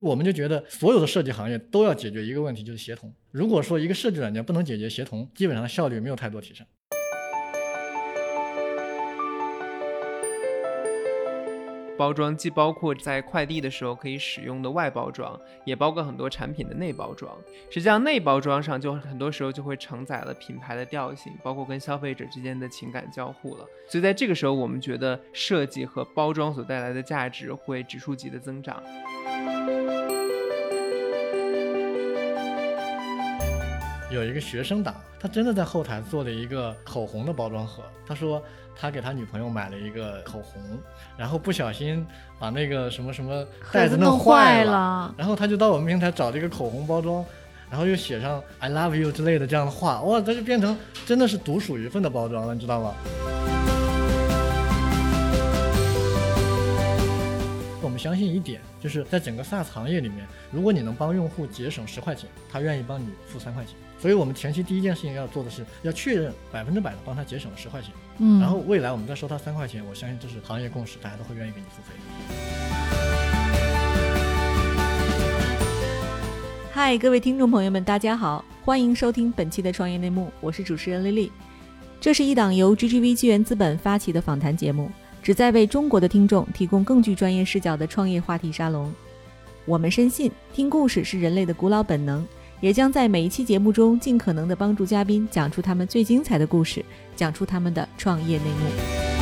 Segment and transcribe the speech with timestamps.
[0.00, 3.12] 我们就觉得所有的设计行业都要解决一个问题，就是协同。
[3.32, 6.64] 如果说一个设计软件不能解决协同，基本上效率没有太多提升。
[11.98, 17.36] 包装既包括在快递的时候可以使用的外包装，也包括很多产品的内包装。
[17.68, 23.66] 实际上，内包装上就很多时候就会承载了品牌的调性，包括跟消费者之间的情感交互了。
[23.88, 28.80] 所以在这个时候，我们觉得设计和包装所带来的价值会指数级的增长。
[34.10, 37.82] 有一个学生党，他真的在后台做了一个口红的包装盒。
[38.06, 38.42] 他说
[38.74, 40.62] 他给他女朋友买了一个口红，
[41.16, 42.06] 然后不小心
[42.38, 47.24] 把那个什么什么袋子弄坏了，然后他就到我们平台找这个口红包装，
[47.68, 52.94] 然后又写上 I love you 之类的这样的话，哇，这就变成真的是独属一份的包装了，你知道吗？
[57.98, 63.74] 们相信一点，就是在整个 SaaS 行业里面，如果你能帮用户节省十块钱，他愿意帮你付三块钱。
[64.00, 67.90] 所以我们前期第一件事情要做的是，要确认百分之百的帮他节省了十块钱。
[68.18, 71.88] 嗯，然后未来我们再收他三块钱，我相信这是行业共识，大家都会愿意给你付费。
[76.70, 81.32] 嗨，各位听众朋友们，大家好，欢迎收听本期的创业内幕，我是主持人丽丽。
[82.00, 84.88] 这是一档由 GGV 纪元资本发起的访谈节目，
[85.22, 88.92] 旨在为中国的听众提供更具专业视角的创业话题沙龙。
[89.64, 92.26] 我们深信，听故事是人类的古老本能。
[92.60, 99.17] 也将在每一期节目中尽可能的帮助嘉宾讲出他们最精彩的故事，讲出他们的创业内幕。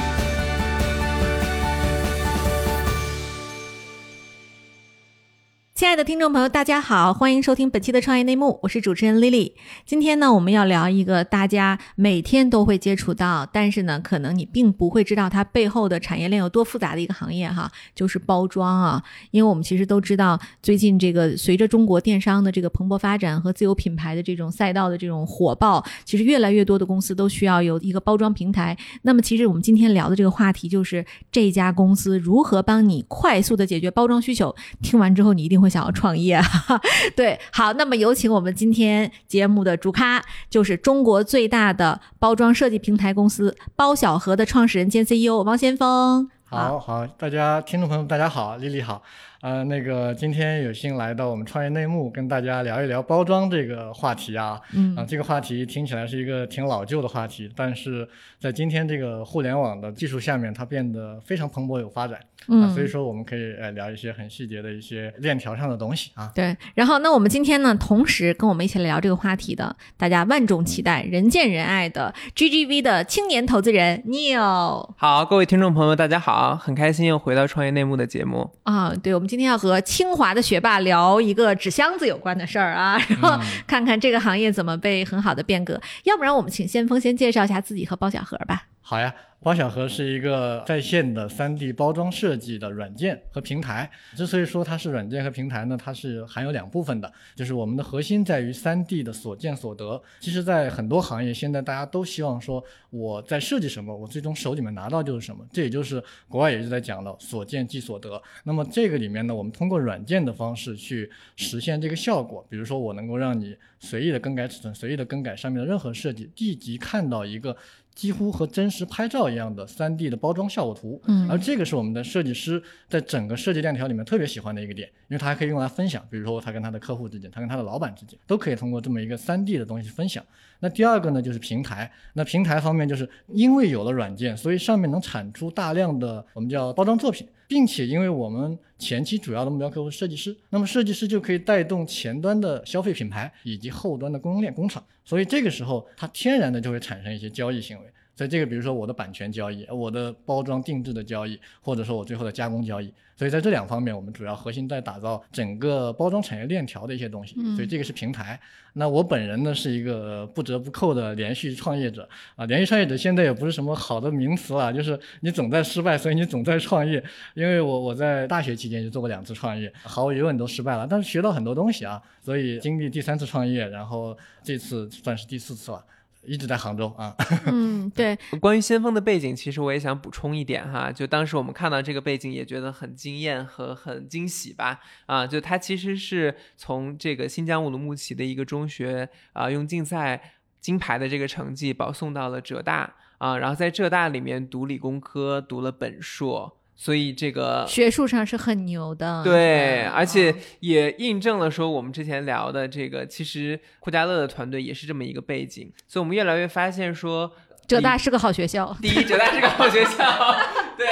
[5.76, 9.52] 亲爱的听众朋友，大家好，欢迎收听本期的创业内幕，我是主持人 Lily。
[9.84, 19.02] 今天呢，我们要聊一个大家每天都会接触到，但是呢，可能你并不会知道它背后的产业链有多复杂的一个行业哈，就是包装啊。
[19.32, 28.74] 因为我们其实都知道，最近这个随着中国电商的这个蓬勃发展和自有品牌的这种赛道的这种火爆，其实越来越多的公司都需要有一个包装平台。
[29.02, 34.56] 那么，其实我们今天聊的这个话题就是这家公司如何帮你快速的解决包装需求。
[34.80, 35.65] 听完之后，你一定会。
[35.68, 36.40] 想要创业，
[37.16, 46.30] 对，好，那么有请我们今天节目的主咖，就是中国最大的包装设计平台公司包小盒的创始人兼 CEO 王先锋。
[46.48, 49.02] 好好，大家听众朋友大家好，丽丽好。
[49.42, 54.60] 呃，那个今天有幸来到我们创业内幕，跟大家聊一聊包装这个话题啊。
[54.72, 58.08] 嗯，啊，这个话题听起来是一个挺老旧的话题，但是
[58.40, 62.18] 在今天这个互联网的技术下面，它变得非常蓬勃有发展。
[62.48, 66.30] 嗯，所以说我们可以呃聊一些很细节的一些链条上的东西啊。
[66.34, 74.94] 对，然后那我们今天呢，同时跟我们一起来聊这个话题的，大家万众期待、人见人爱的 GGV 的青年投资人 Neil。
[74.96, 78.92] 好，各位听众朋友，大家好，很开心又回到创业内幕的节目啊。
[79.02, 85.80] 对，我们今天要和清华的学霸聊一个纸箱子有关的事儿啊， 然后看看这个行业怎么被很好的变革。
[86.04, 88.64] 要不然我们请先锋先介绍一下自己和包小盒吧。
[88.88, 89.12] 好呀。
[89.38, 93.88] 包小盒是一个在线的 3D 包装设计的软件和平台。
[94.16, 100.02] 之所以说它是软件和平台呢，它是含有两部分的，就是我们的核心在于 3D 的所见所得。
[100.18, 105.46] 其实，在很多行业，现在大家都希望说，我在设计什么，我最终手里面拿到就是什么。
[105.52, 108.20] 这也就是国外也是在讲的所见即所得。
[108.42, 112.44] 那么这个里面呢，我们通过软件的方式去实现这个效果。
[112.48, 117.54] 比如说，我能够让你随意的更改尺寸，随意的更改上面的任何设计，立即看到一个。
[117.96, 130.22] 几乎和真实拍照一样的 3D 的包装效果图，嗯，而这个是我们的设计师在整个设计链条里面特别喜欢的一个点，因为它还可以用来分享，比如说他跟他的客户之间，他跟他的老板之间，都可以通过这么一个 3D 的东西分享。
[130.60, 131.90] 那第二个呢，就是平台。
[132.12, 147.84] 那平台方面，就是因为有了软件，所以上面能产出大量的我们叫包装作品，并且因为我们前期主要的目标客户是设计师，那么设计师就可以带动前端的消费品牌以及后端的供应链工厂，所以这个时候它天然的就会产生一些交易行为。
[148.16, 152.92] 所以这个，比如说我的版权交易，我的包装定制的交易，或者说我最后的加工交易。
[153.14, 157.34] 所以在这两方面，我们主要核心在打造整个包装产业链条的一些东西。
[157.54, 158.38] 所以这个是平台。
[158.74, 162.44] 那我本人呢，是一个不折不扣的连续创业者啊。
[162.46, 167.02] 连续创业者现在也不是什么好的名词了，就是你总在失败，所以你总在创业。
[167.34, 172.02] 因为我我在大学期间就做过两次创业，毫无疑问都失败了，但是学到很多东西啊。
[172.22, 175.82] 所以经历第三次创业，然后这次算是第四次了。
[176.26, 177.14] 一直在杭州啊。
[177.46, 178.16] 嗯，对。
[178.40, 180.90] 关于先锋的背景，其实我也想补充一点哈。
[180.90, 184.80] 就当时我们看到这个背景，也觉得很惊艳和很惊喜吧。
[185.06, 196.58] 啊，就他其实是从这个新疆乌鲁木齐的一个中学啊，用竞赛金牌的这个成绩保送到了浙大啊，然后在浙大里面读理工科，读了本硕。
[196.76, 199.24] 所以这个学术上是很牛的。
[199.24, 207.32] 对，而且嗯也印证了说我们之前聊的这个，其实库家乐的团队也是这么一个背景，所以我们越来越发现说，
[207.66, 208.76] 浙大是个好学校。
[208.80, 210.36] 第一，浙大是个好学校，
[210.78, 210.86] 对。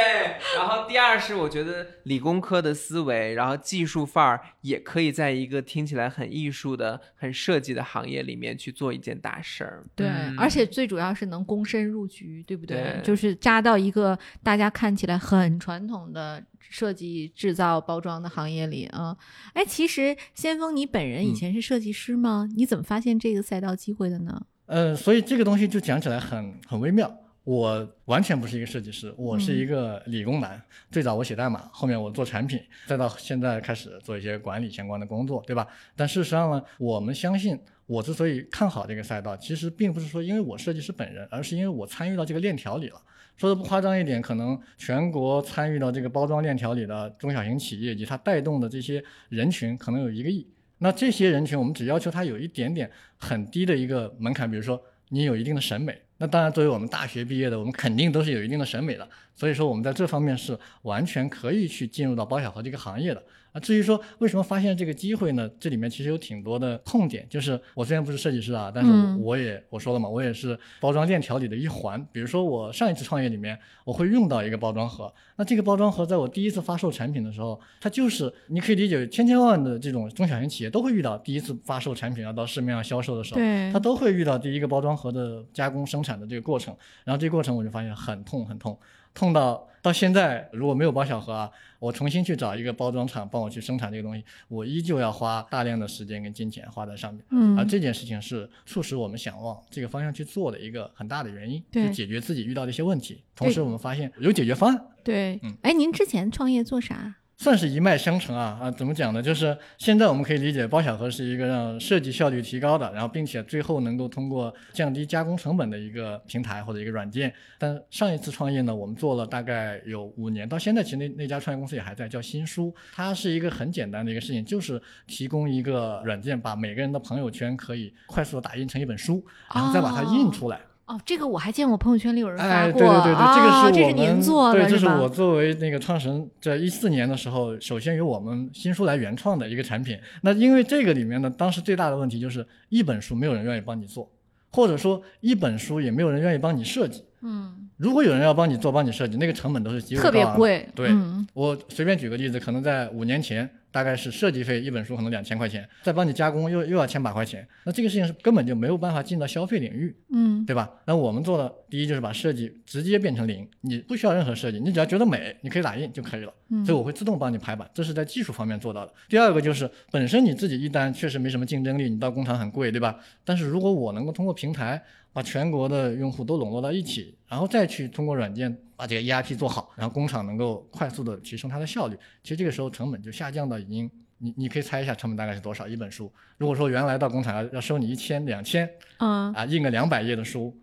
[0.56, 9.84] 然后第二是我觉得理工科的思维，然后技术范儿也可以在一个听起来很艺术的、很设计的行业里面去做一件大事儿。
[9.94, 12.76] 对，嗯而且最主要是能躬身入局，对不对？
[12.76, 19.16] 对就是扎到一个大家看起来很传统的设计、制造、包装的行业里啊。
[19.54, 22.48] 哎，其实先锋，你本人以嗯前是设计师吗？
[22.56, 24.46] 你怎么发现这个赛道机会的呢？
[24.66, 27.14] 呃，所以这个东西就讲起来很很微妙。
[27.44, 30.60] 我完全不是一个设计师，我是一个理工男。
[30.90, 35.68] 最早我写代码，后面我做产品，再到现在开始做一些管理相关的工作，对吧？
[35.94, 43.00] 但事实上呢，我们相信，我之所以看好这个赛道，其实并不是说因为我设计师本人，而是因为我参与到这个链条里了。
[43.36, 50.48] 说的不夸张一点，可能全国参与到这个包装链条里的中小型企业以及它带动的这些人群，可能有一个亿。
[50.78, 54.80] 那这些人群，我们只要求他有一点点很低的一个门槛，比如说
[55.10, 56.00] 你有一定的审美。
[56.18, 59.08] 那当然，作为我们大学毕业的，我们肯定都是有一定的审美的。
[59.34, 63.22] 所以说，我们在这方面是完全可以去进入到包小盒这个行业的。
[63.54, 65.48] 啊，至于说为什么发现这个机会呢？
[65.60, 67.24] 这里面其实有挺多的痛点。
[67.30, 68.90] 就是我虽然不是设计师啊，但是
[69.22, 72.04] 我也我说了嘛，我也是包装链条里的一环。
[72.10, 75.12] 比如说我上一次创业里面，我会用到一个包装盒。
[75.36, 83.40] 那这个包装盒在我第一次发售产品的时候，它就是你可以理解千千万万的这种中小型企业都会遇到第一次发售产品要到市面上销售的时候，
[83.72, 86.74] 它都会遇到第一个包装盒的加工生产的这个过程。
[87.04, 88.76] 然后这个过程我就发现很痛很痛，
[89.14, 97.22] 痛到到现在如果没有包小盒啊，我重新去找一个包装厂帮我去生产这个东西，我依旧要花大量的时间跟金钱花在上面。
[97.28, 103.22] 嗯而这件事情是促使我们想往这个方向去做的一个很大的原因，对就解决自己遇到的一些问题。
[103.36, 107.16] 同时，我们发现有解决方案，对嗯，哎，您之前创业做啥？
[107.36, 108.70] 算是一脉相承啊啊！
[108.70, 109.20] 怎么讲呢？
[109.22, 117.32] 就是现在我们可以理解包小盒是一个让设计效率提高的，然后并且最后能够通过降低加工成本的一个平台或者一个软件。
[117.58, 122.74] 但上一次创业呢，我们做了大概有五年，到现在其实那那家创业公司也还在，叫新书。
[122.92, 130.56] 它是一个很简单的一个事情，就是提供一个软件，把每个人的朋友圈可以快速的打印成一本书，然后再把它印出来。
[130.56, 130.73] 哦，
[131.04, 139.98] 这个我还见过朋友圈里有人发哎，过，对对对对，啊这个是这我们是您做的对，这是我作为那个创始人，在一四年的时候，首先由我们新书来原创的一个产品。
[140.22, 144.10] 那因为这个里面呢，当时最大的问题就是一本书没有人愿意帮你做，
[144.52, 147.02] 或者说一本书也没有人愿意帮你设计。
[147.22, 150.66] 嗯，如果有人要帮你做、帮你设计，那个成本都是极为特别贵。
[150.74, 159.94] 对，嗯我随便举个例子，可能在五年前，大概是设计费一本书可能两千块钱，再帮你加工又又要千把块钱，那这个事情是根本就没有办法进到消费领域。
[160.08, 160.70] 嗯对吧？
[160.86, 166.32] 那我们做的第一就是把设计直接变成零，你不需要任何设计，你只要觉得美，你可以打印就可以了。
[166.48, 168.92] 嗯所以我会自动帮你排版，这是在技术方面做到的。
[169.08, 172.96] 第二个就是本身你自己一单确实没什么竞争力，你到工厂很贵，对吧？
[173.24, 174.80] 但是如果我能够通过平台
[175.14, 183.90] 把全国的用户都笼络到一起，然后再去通过软件把这个 ERP 做好，然后工厂能够快速的提升它的效率，其实这个时候成本就下降到已经。
[184.18, 186.10] 你你可以猜一下成本大概是多少一本书？
[186.38, 188.66] 如果说原来到工厂要要收你一千两千
[188.98, 190.56] 嗯，啊，印个两百页的书，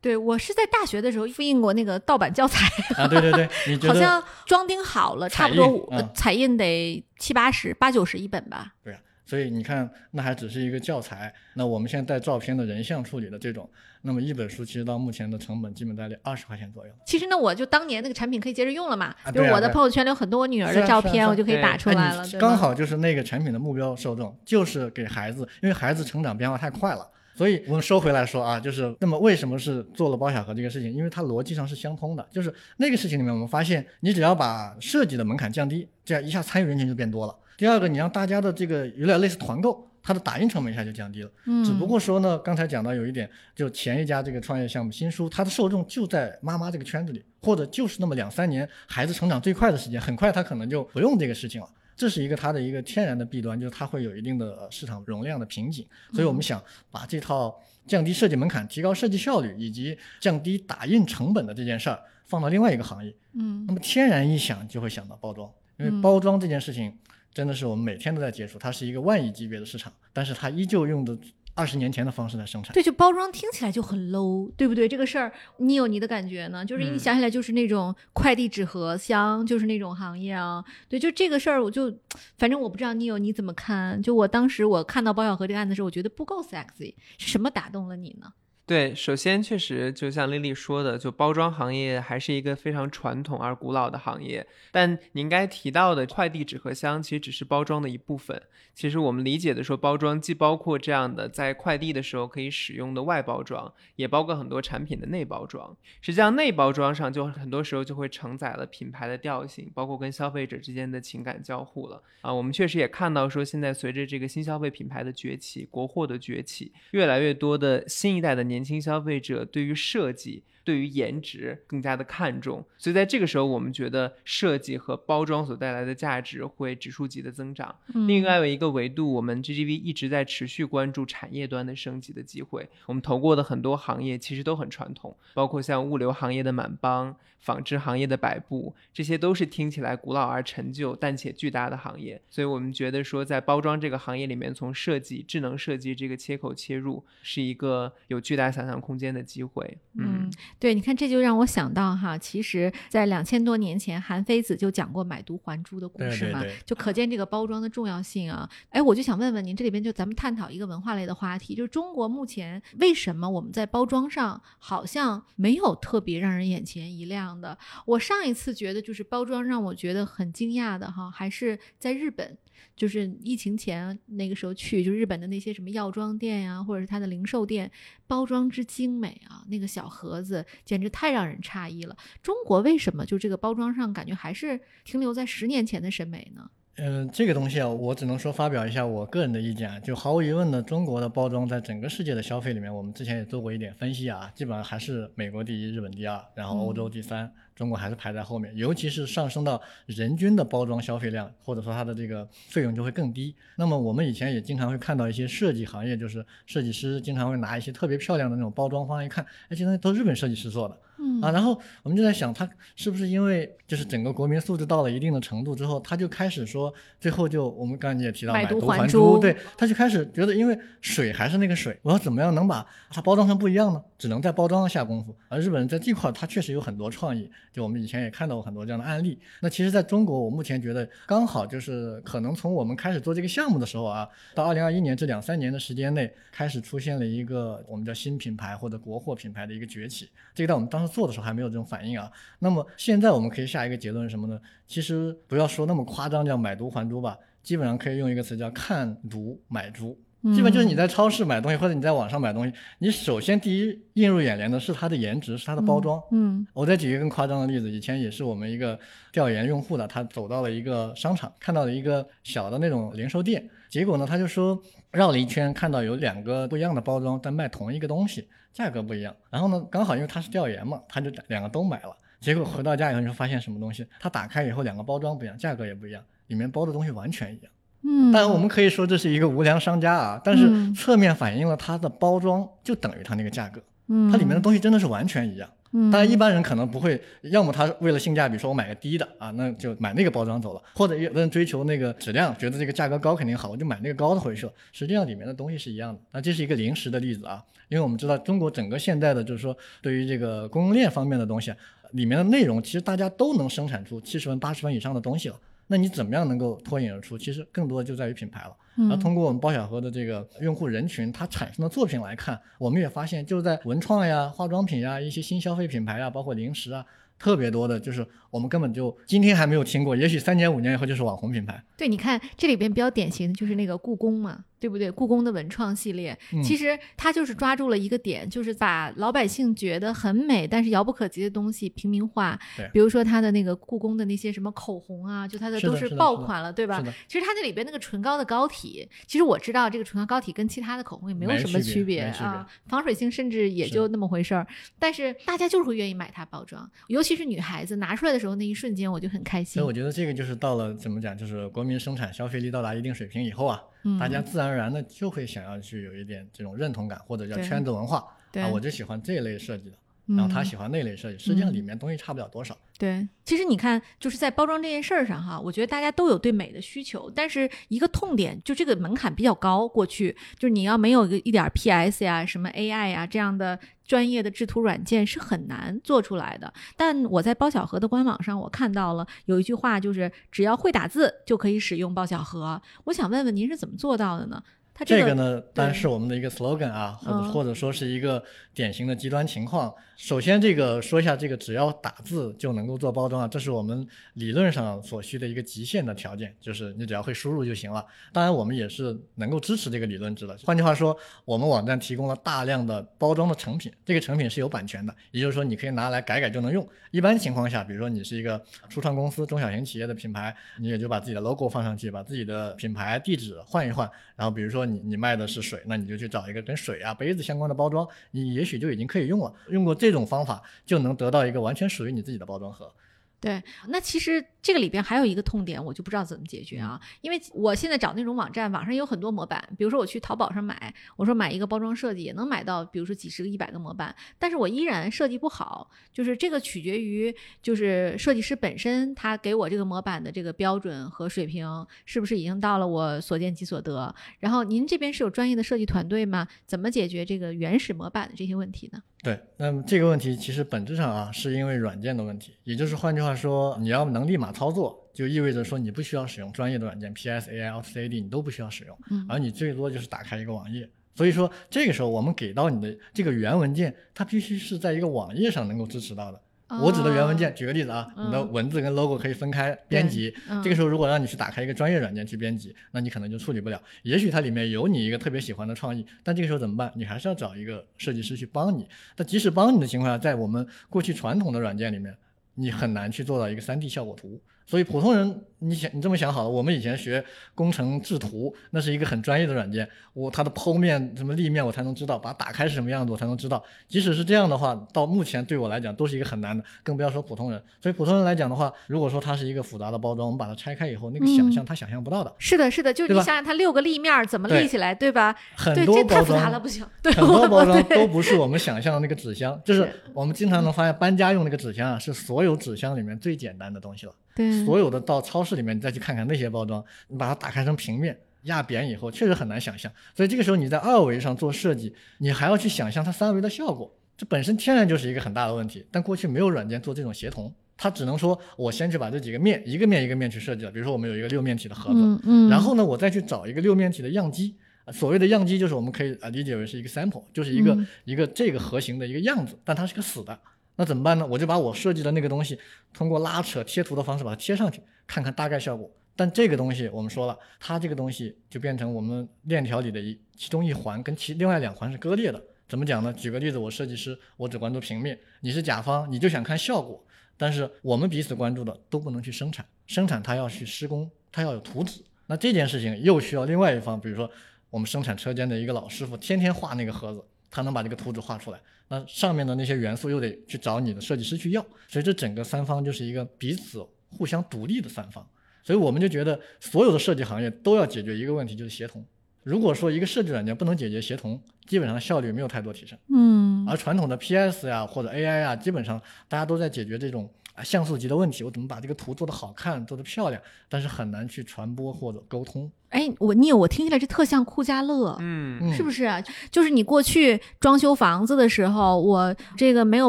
[0.00, 3.46] 对我是在大学的时候复印过那个盗版教材，啊，对对对，
[3.86, 8.74] 好像装订好了，差不多彩印得七八十、八九十一本吧。
[8.82, 9.00] 对啊？
[9.28, 11.30] 所以你看，那还只是一个教材。
[11.52, 13.68] 那我们现在带照片的人像处理的这种，
[14.00, 16.92] 那么一本书其实到目前的成本基本在二十块钱左右。
[17.04, 27.06] 其实呢，我就当年那个产品可以接着用了嘛，啊就是我的朋友圈里有很多我女儿的照片，我就可以打出哎来了，刚好就是那个产品的目标受众，就是给孩子，因为孩子成长变化太快了。
[27.34, 30.90] 所以我们收回来说啊，就是那么为什么是做了包小盒这个事情？
[30.90, 37.36] 因为它逻辑上是相通的，就是那个事情里面我们发现，你只要把设计的门槛降低，这样一下参与人群就变多了。
[37.58, 41.30] 第二个，你让大家的这个有点类似团购，它的打印成本一下就降低了。
[41.46, 51.68] 嗯，只不过说呢，刚才讲到有一点，就前一家这个创业项目新书，它的受众就在妈妈这个圈子里，或者就是那么两三年，孩子成长最快的时间，很快他可能就不用这个事情了。
[51.96, 55.84] 这是一个它的一个天然的弊端，就是它会有一定的呃市场容量的瓶颈。
[56.12, 56.62] 所以我们想
[56.92, 66.96] 把这套降低设计门槛、提高设计效率以及降低打印成本的这件事儿放到另外一个行业，嗯那么天然一想就会想到包装，因为嗯包装这件事情
[67.32, 71.16] 真的是我们每天都在接触，它是一个万亿级别的市场，但是它依旧用的
[71.54, 72.72] 二十年前的方式来生产。
[72.72, 74.88] 对，就包装听起来就很 low，对不对？
[74.88, 76.64] 这个事儿你有你的感觉呢？
[76.64, 80.64] 就是一嗯想起来就是那种快递纸盒箱，就是那种行业啊。
[80.88, 81.92] 对，就这个事儿，我就
[82.36, 84.00] 反正我不知道你有你怎么看。
[84.02, 88.32] 就我当时我看到包小河这个案子的时候，我觉得不够 sexy，是什么打动了你呢？
[88.68, 94.46] 对，首先确实就像丽丽说的，就包装行业还是一个非常传统而古老的行业。
[94.70, 98.38] 但您该提到的快递纸盒箱其实只是包装的一部分。
[98.74, 105.74] 其实我们理解的说，包装既包括这样的在快递的时候可以使用的外包装，也包括很多产品的内包装。
[106.02, 112.02] 实际上，内包装上就很多时候就会承载了品牌的调性，包括跟消费者之间的情感交互了。
[112.20, 120.42] 啊，我们确实也看到说，现在随着这个新消费品牌的崛起，国货的崛起，越来越多的新一代的年年轻消费者对于设计。
[120.68, 127.74] 对于颜值更加的看重，所以在这个时候，我们觉得设计和包装所带来的价值会指数级的增长。
[128.06, 132.68] 另外有一个维度，我们 GGV 一直在持续关注产业端的升级的机会。
[132.84, 142.20] 我们投过的很多行业其实都很传统，包括像物流行业的满帮、纺织行业的百步，这些都是听起来古老而陈旧但且巨大的行业。
[142.28, 149.78] 所以我们觉得说，在包装这个行业里面，从设计、智能设计这个切口切入，是一个有巨大想象空间的机会。
[149.94, 150.30] 嗯。
[150.58, 158.48] 对，你看，这就让我想到哈，其实，在两千多年前，韩非子就讲过买椟还珠的故事嘛，就可见这个包装的重要性啊。
[158.70, 167.56] 哎，我就想问问您，这里边就咱们探讨一个文化类的话题，就是中国目前为什么我们在包装上好像没有特别让人眼前一亮的？
[167.86, 172.36] 我上一次觉得就是包装让我觉得很惊讶的哈，还是在日本。
[172.76, 177.70] 就是疫情前那个时候去，就日本的那些什么药妆店呀，或者是它的零售店，
[178.06, 181.96] 包装之精美啊，那个小盒子简直太让人诧异了。
[182.22, 186.50] 中国为什么就这个包装上感觉还是停留在十年前的审美呢？
[186.80, 189.80] 嗯，这个东西啊，我只能说发表一下我个人的意见啊。
[189.80, 197.28] 就毫无疑问的，中国的包装在整个世界的消费里面，我们之前也做过一点分析啊，基本上还是美国第一，日本第二，然后欧洲第三。
[197.56, 203.34] 中国还是排在后面，尤其是上升到人均的包装消费量，或者说它的这个费用就会更低。
[203.56, 210.78] 那么我们以前也经常会看到一些设计行业，就是设计师经常会拿一些特别漂亮的那种包装方案，一看，哎，这东西都日本设计师做的。
[211.00, 223.80] 嗯啊，然后我们就在想，他是不是因为就是整个国民素质到了一定的程度之后，他就开始说，最后就我们刚才你也提到买椟还珠，对，他就开始觉得，因为水还是那个水，我要怎么样能把它包装成不一样呢？
[223.96, 225.14] 只能在包装上下功夫。
[225.28, 229.16] 而日本人在这块，他确实有很多创意，就我们以前也看到过很多这样的案例。
[229.40, 240.08] 那其实在中国，我目前觉得刚好就是可能从我们开始做这个项目的时候啊，到二零二一年这两三年的时间内，开始出现了一个我们叫新品牌或者国货品牌的一个崛起。
[240.34, 240.87] 这个在我们当时。
[240.88, 244.40] 做的时候还没有这种反应啊，那么现在我们可以下一个结论是什么呢？
[244.66, 249.96] 其实不要说那么夸张，叫买椟还珠吧，基本上可以用一个词叫看椟买珠。
[250.34, 256.02] 基本就是你在超市买东西或者你在网上买东西，你首先第一映入眼帘的是它的颜值，是它的包装。
[256.10, 258.76] 嗯，我再举一个更夸张的例子，以前也是我们一个
[259.12, 268.28] 调研用户的，他走到了一个商场，看到了一个小的那种零售店，结果呢，他就说绕了一圈，看到有两个不一样的包装，但卖同一个东西。
[268.52, 271.96] 价格不一样，然后呢，刚好因为他是调研嘛，他就两个都买了。
[272.20, 273.86] 结果回到家以后，你就发现什么东西？
[274.00, 277.52] 他打开以后，两个包装不一样，价格也不一样，里面包的东西完全一样。
[277.82, 283.62] 嗯，当然我们可以说这是一个无良商家啊，但是侧面反映了它的包装就等于它那个价格。
[283.86, 285.48] 嗯，它里面的东西真的是完全一样。
[285.72, 294.52] 嗯，当然一般人可能不会，要么他为了性价比，说我买个低的啊，那就买那个包装走了；或者有的人追求那个质量，觉得这个价格高肯定好，我就买那个高的回去了。
[294.72, 296.00] 实际上里面的东西是一样的。
[296.12, 297.44] 那这是一个临时的例子啊。
[297.68, 301.52] 因为我们知道中国整个现在的就是说，对于这个供应链方面的东西，
[301.92, 305.38] 里面的内容其实大家都能生产出七十分、八十分以上的东西了。
[305.66, 307.18] 那你怎么样能够脱颖而出？
[307.18, 308.56] 其实更多的就在于品牌了。
[308.90, 316.84] 而通过我们包小河的这个用户人群，它产生的作品来看，我们也发现，就是在文创呀、化妆品呀、一些新消费品牌啊，包括零食啊。
[317.20, 321.62] 特别多的，就是我们根本就今天还没有听过，也许三年五年以后就是网红品牌。
[321.76, 324.90] 对，你看这里边比较典型的就是那个故宫嘛，对不对？
[324.90, 332.36] 故宫的文创系列，其实它就是抓住了一个点，就是把老百姓觉得很美但是遥不可及的东西平民化。
[332.56, 336.82] 对，比如说它的那个故宫的那些什么口红啊，就它的都是爆款了，对吧？
[337.06, 344.44] 其实它那里边那个唇膏的膏体，其实我知道这个唇膏膏体跟其他的口红也没有什么区别啊，防水性甚至也就那么回事儿。
[344.80, 347.18] 但是大家就是会愿意买它包装，尤其。
[347.18, 349.54] 是女孩子拿出来的时候，那一瞬间我就很开心。
[349.54, 353.62] 所以我觉得这个就是到了怎么讲，就是国民生产消费力到达一定水平以后啊，
[354.00, 357.98] 大家自然而然的就会想要去有一点这种认同感，或者叫圈子文化
[358.34, 359.76] 啊，我就喜欢这一类设计的。
[360.08, 362.56] 然后他喜欢那类设计，实际上里面东西差不了多少。
[362.78, 369.66] 对，其实你看，就是在包装这件事儿上哈，我觉得大家都有对美的需求，但是一个痛点就这个门槛比较高。
[369.68, 376.52] 过去就是你要没有一个一点 PS 呀、什么 AI 呀这样的专业的制图软件是很难做出来的。
[376.76, 382.62] 但我在包小盒的官网上，我看到了有一句话，就是只要会打字就可以使用包小盒。
[382.84, 384.40] 我想问问您是怎么做到的呢？
[384.78, 388.22] 它个这呢，当然是我们的一个 slogan 啊，或者、嗯或者说是一个
[388.54, 389.74] 典型的极端情况。
[389.96, 397.84] 首先，这个说一下，这个只要打字就能够做包装啊，这是我们理论上所需的一个极限的条件，就是你只要会输入就行了。
[398.12, 400.38] 当然，我们也是能够支持这个理论值的。
[400.44, 406.64] 换句话说，我们网站提供了大量的包装的成品，这个成品是有版权的，也就是说你可以拿来改改就能用。
[406.92, 419.34] 一般情况下，比如说你是一个初创公司、中小型企业的品牌，你也就把自己的 logo 放上去，把自己的品牌地址换一换，然后比如说你你卖的是水，那你就去找一个跟水啊杯子相关的包装，你也许就已经可以用了。
[419.48, 422.72] 用过这种方法，就能得到一个完全属于你自己的包装盒。
[423.20, 426.80] 对，那其实这个里边还有一个痛点，我就不知道怎么解决啊。
[427.02, 435.70] 因为我现在找那种网站，网上有很多模板，比如说我去淘宝上买，我说买一个包装设计也能买到，比如说几十个、一百个模板，但是我依然设计不好。
[435.92, 441.46] 就是这个取决于就是设计师本身他给我这个模板的这个标准和水平
[441.84, 443.94] 是不是已经到了我所见即所得。
[444.18, 446.26] 然后您这边是有专业的设计团队吗？
[446.46, 448.82] 怎么解决这个原始模板的这些问题呢？
[449.02, 460.68] 对，那么这个问题其实本质上啊，是因为软件的问题，也就是换句话说，你要能立马操作，就意味着说你不需要使用专业的软件，PS、AI、AutoCAD 你都不需要使用，嗯而你最多就是打开一个网页。
[460.94, 466.20] 所以说，这个时候我们给到你的这个原文件，它必须是在一个网页上能够支持到的。
[466.62, 470.14] 我指的原文件，举个例子啊，你的嗯文字跟 logo 可以分开编辑。
[470.30, 473.62] 嗯这个时候，如果让你去打开一个专业软件去编辑，那你可能就处理不了。
[473.82, 476.72] 也许它里面有你一个特别喜欢的创意，但这个时候怎么办？
[476.74, 478.66] 你还是要找一个设计师去帮你。
[478.96, 481.94] 但即使帮你的情况下，在我们过去传统的软件里面，
[482.38, 484.22] 你很难去做到一个三 D 效果图。
[484.48, 493.44] 所以普通人，你想你这么想好了，我们以前学工程制图，那是一个很专业的软件，我它的剖面什么立面我才能知道，把它打开是什么样子我才能知道。
[493.68, 497.38] 即使是这样的话，到目前对我来讲都是一个很难的，更不要说普通人。
[497.62, 502.10] 所以普通人来讲的话，如果说它是一个复杂的包装，我们把它拆开以后，那个想象他想象不到的。
[502.18, 505.14] 是的，是的，就是你想想它六个立面儿怎么立起来，对吧？
[505.36, 506.66] 很，多包这太复杂了，装不行。
[506.82, 513.92] 对，很多我包装都不是我们想象的那个纸箱，就是是我们经常能发现搬家用那个纸箱啊，是所有纸箱里面最简单的东西了。
[514.18, 517.98] 对所有的到超市里面，你再去看看那些包装，你把它打开成平面。
[518.22, 525.64] 压扁以后，确实很难想象，所以这个时候你在二维上做设计，你还要去想象它三维的效果，这本身天然就是一个很大的问题。
[525.70, 534.34] 但过去没有软件做这种协同，它只能说我先去把这几个面一个面一个面去设计了，比如说我们有一个六面体的盒子，嗯嗯，然后呢，我再去找一个六面体的样机。
[534.64, 540.18] 呃所谓的样机就是我们可以啊理解为是一个 sample，就是一个、嗯一个这个盒型的一个样子，但它是个死的。
[540.58, 541.06] 那怎么办呢？
[541.06, 542.36] 我就把我设计的那个东西
[542.74, 545.70] 通过拉扯贴图的方式把它贴上去，看看大概效果。
[545.94, 552.20] 但这个东西我们说了，它这个东西就变成我们链条里的一其中一环，跟其另外两环是割裂的。
[552.48, 552.92] 怎么讲呢？
[552.92, 556.84] 举个例子，我设计师，我只关注平面，你是甲方，你就想看效果，
[557.16, 561.80] 但是我们彼此关注的都不能去生产，生产它要去施工，它要有图纸。
[562.06, 564.10] 那这件事情又需要另外一方，比如说
[564.50, 568.40] 我们生产车间的一个老师傅，天天画那个盒子，他能把这个图纸画出来。
[568.68, 575.06] 那上面的那些元素又得去找你的设计师去要，所以这整个三方就是一个彼此互相独立的三方。
[575.42, 578.84] 所以我们就觉得所有的设计行业都要解决一个问题，就是协同。
[579.22, 582.78] 如果说一个设计软件不能解决协同，基本上效率没有太多提升。
[582.94, 592.50] 嗯而传统的 PS 呀或者 AI 啊，基本上大家都在解决这种啊像素级的问题，我怎么把这个图做得好看、做得漂亮，但是很难去传播或者沟通。
[592.70, 594.96] 哎，我你有我听起来这特像酷家乐。
[595.00, 596.02] 嗯嗯，是不是啊？
[596.30, 599.88] 就是你过去装修房子的时候，我这个没有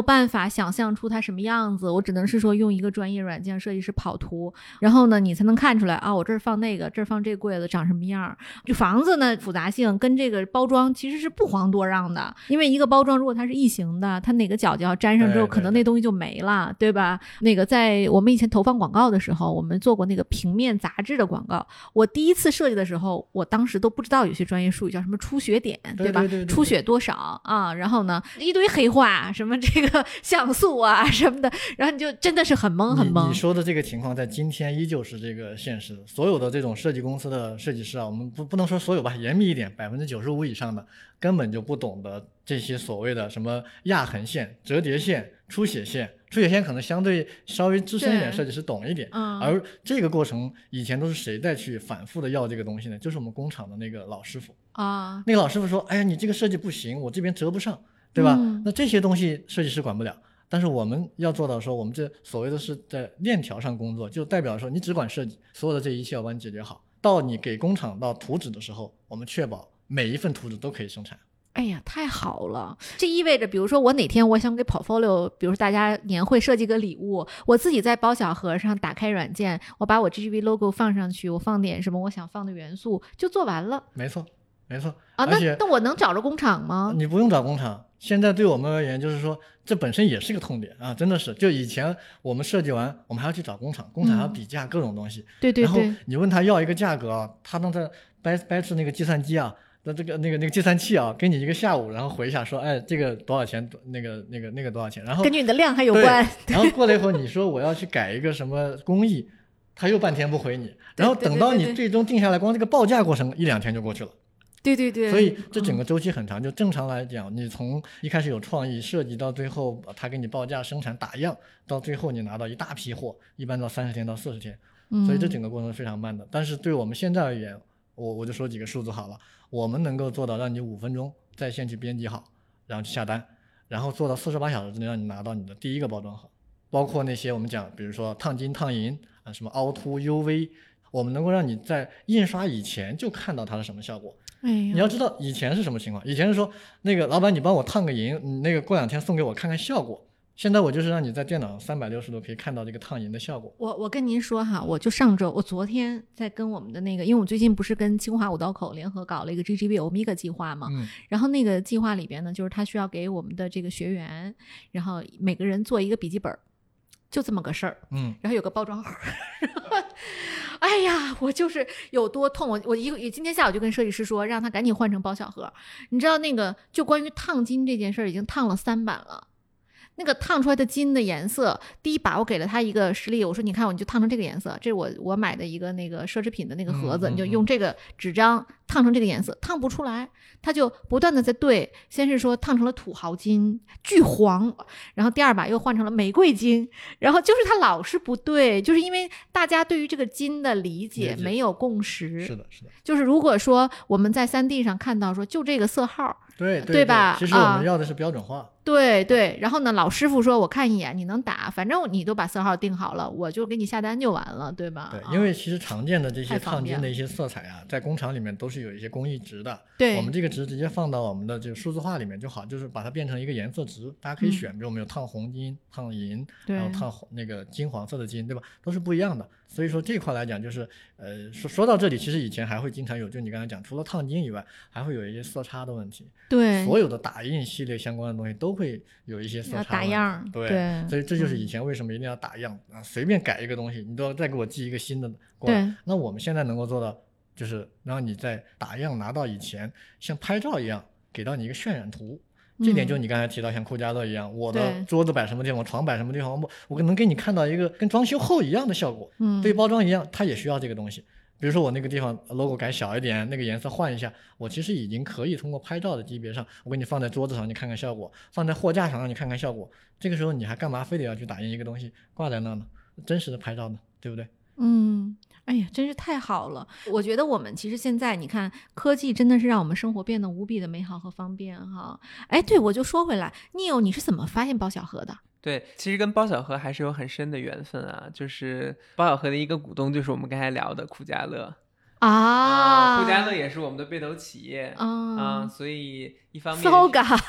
[0.00, 8.36] 办法想象出它什么样子，我只能是说用一个专业软件设计师跑图，然后呢，你才能看出来啊，我这儿放那个，这儿放这柜子长什么样儿。
[8.64, 17.20] 就房子呢复杂性跟这个包装其实是不遑多让的，因为一个包装如果它是异形的，它哪个角角粘上之后，可能那东西就没了，对吧？
[17.40, 25.92] 那个在我们以前投放广告的时候，我们做过那个平面杂志的广告，我第一次设计的时候，我当时都不知道有些专业术语叫什么出血点，吧？
[25.98, 27.74] 对对对对出血多少啊？
[27.74, 33.34] 然后呢，一堆黑话，什么这个像素啊什么的，然后你就真的是很懵很懵你你。
[33.34, 35.98] 说的这个情况在今天依旧是这个现实。
[36.06, 40.86] 所有的这种设计公司的设计师啊，我们不不能说所有吧，严密一点，百分之九十五以上的
[41.18, 46.10] 根本就不懂得这些所谓的什么压痕线、折叠线、出血线。
[46.30, 49.08] 出血线可能相对稍微资深一点，设计师懂一点。
[49.12, 52.98] 嗯而这个过程以前都是谁在去反复的要这个东西呢？
[52.98, 54.54] 就是我们工厂的那个老师傅。
[54.72, 57.78] 啊，那个老师傅说：“哎呀，你这个设计不行，我这边折不上，
[58.14, 58.36] 对吧？
[58.38, 60.16] 嗯那这些东西设计师管不了，
[60.48, 66.84] 但是我们要做到说，我们这所谓的是在链条上工作，就代表说你只管设计，所有的这一切要帮你解决好。
[67.00, 71.18] 到你给工厂到图纸的时候，我们确保每一份图纸都可以生产。
[71.52, 72.76] 哎呀，太好了！
[72.96, 83.82] 这意味着，比如说我哪天我想给 portfolio，比如说大家年会设计个礼物，我自己在包小盒上打开软件，我把我 GGV logo 放上去，我放点什么我想放的元素，就做完了。
[83.94, 84.24] 没错，
[84.68, 86.92] 没错，啊，那那我能找着工厂吗？
[86.96, 87.84] 你不用找工厂。
[87.98, 91.34] 现在对我们而言，就是说这本身也是个痛点啊，真的是。
[91.34, 95.26] 就以前我们设计完，我们还要去找工厂，工厂还要嗯比价各种东西。
[95.38, 97.90] 对对对然后，你问他要一个价格啊，他能在
[98.22, 103.68] 掰掰扯那个计算机啊，那这个那个那个计算器啊，给你一个下午，然后回一下说，哎，这个多少钱？
[103.86, 105.02] 那个那个那个多少钱？
[105.04, 106.26] 然后根据你的量还有关。
[106.48, 109.26] 然后过了一会儿，你说我要去改一个什么工艺，
[109.74, 114.10] 他又半天不回你，然后等到你最终定下来，光这个报价过程一两天就过去了。
[114.62, 116.42] 对对对，所以这整嗯个周期很长。
[116.42, 121.34] 就正常来讲，你从一开始有创意设计到最后他给你报价、生产、打样，
[121.66, 124.54] 到最后你拿到一大批货，一般到三十天到四十天。
[125.06, 126.28] 所以这嗯整个过程是非常慢的。
[126.30, 127.56] 但是对我们现在而言，
[127.94, 129.18] 我我就说几个数字好了，
[129.50, 132.24] 我们能够做到让你五分钟在线去编辑好，
[132.66, 133.24] 然后去下单，
[133.68, 136.28] 然后做到四十八小时之内让你拿到你的第一个包装盒，
[136.70, 140.50] 包括那些我们讲，比如说烫金、烫银啊，什么凹凸、UV。
[140.92, 144.12] 我们能够让你在印刷以前就看到它是什么效果。
[144.40, 146.50] 哎呀，你要知道以前是什么情况，以前是说
[146.82, 150.04] 那个老板你帮我烫个银，你那个过两天送给我看看效果。
[150.40, 153.54] 现在我就是让你在电脑三百六十度可以看到这个烫银的效果。
[153.58, 164.34] 我我跟您说哈，我就上周，我昨天在跟我们的那个，因为我最近不是跟清华五道口联合搞了一个 GGB Omega 计划嘛，嗯，然后那个计划里边呢，就是他需要给我们的这个学员，
[164.70, 166.38] 然后每个人做一个笔记本儿，
[167.10, 168.98] 就这么个事儿，嗯，然后有个包装盒儿。
[170.60, 175.52] 哎呀，我就是有多痛，我我一个今天下午就跟设计师说，让他赶紧换成包小盒。
[175.90, 179.26] 你知道那个就关于烫金这件事儿，已经烫了三版了。
[179.96, 190.08] 那个烫出来的金的颜色，第一把我给了他一个实例，我说你看，我你就烫成这个颜色，这是我我买的一个那个奢侈品的那个盒子，你就用这个纸张烫成这个颜色，烫不出来，
[190.40, 194.54] 他就不断的在对，先是说烫成了土豪金，巨黄，
[194.94, 196.66] 然后第二把又换成了玫瑰金，
[197.00, 202.70] 然后就是他老是不对，就是因为大家对于这个金的理解没有共识，是的，是的。
[202.82, 208.48] 就是如果说我们在三 D 上看到说就这个色号，对对吧其实我啊们要的是标准化。
[208.62, 214.88] 对对，然后呢，老师傅说我看一眼你能打，反正你都把色号定好了，我就给你下单就完了，对吧？
[214.92, 219.58] 对，啊因为其实常见的这些烫金的一些色彩啊，在工厂里面都是有一些工艺值的。
[219.78, 228.42] 对我们这个值直接放到我们的这个数字化里面就好，就是把它变成一个颜色值，大家可以嗯选，比如我们有烫红金、烫银，对还有烫红那个金黄色的金，对吧？
[228.62, 229.26] 都是不一样的。
[229.48, 236.06] 所以说这块来讲，就是呃，说说到这里，其实以前还会经常有，就你刚才讲，除了烫金以外，还会有一些色差的问题。
[236.28, 245.64] 对所有的打印系列相关的东西都会有一些色要差打样对，对所以这就是嗯以前为什么一定要打样啊，随便改一个东西，你都要再给我寄一个新的过来。
[245.64, 246.94] 对那我们现在能够做到，
[247.34, 252.20] 就是让你在打样拿到以前，像拍照一样，给到你一个渲染图。
[252.62, 259.10] 这点嗯就你刚才提到，像酷家乐一样，我的桌子摆什么地方，床摆什么地方，我我能给你看到一个跟装修后一样的效果。
[259.18, 261.02] 嗯对包装一样，它也需要这个东西。
[261.40, 269.68] 比如说我那个地方 logo 改小一点，那个颜色换一下，我其实已经可以通过拍照的级别上，我给你放在桌子上，你看看效果；放在货架上让你看看效果。
[269.98, 272.66] 这个时候你还干嘛非得要去打印一个东西挂在那呢？
[273.06, 274.28] 真实的拍照呢，对不对？
[274.62, 276.68] 嗯，哎呀，真是太好了！
[276.92, 281.98] 我觉得我们其实现在你看，科技真的是让我们生活变得无比的美好和方便哈。
[282.28, 285.16] 哎，对，我就说回来，Neil，你是怎么发现包小盒的？
[285.42, 288.08] 对，其实跟包小盒还是有很深的缘分啊。
[288.12, 291.54] 就是包小盒的一个股东就是我们刚才聊的酷家乐
[292.00, 296.62] 啊，酷家乐也是我们的被投企业啊、啊，所以一方面，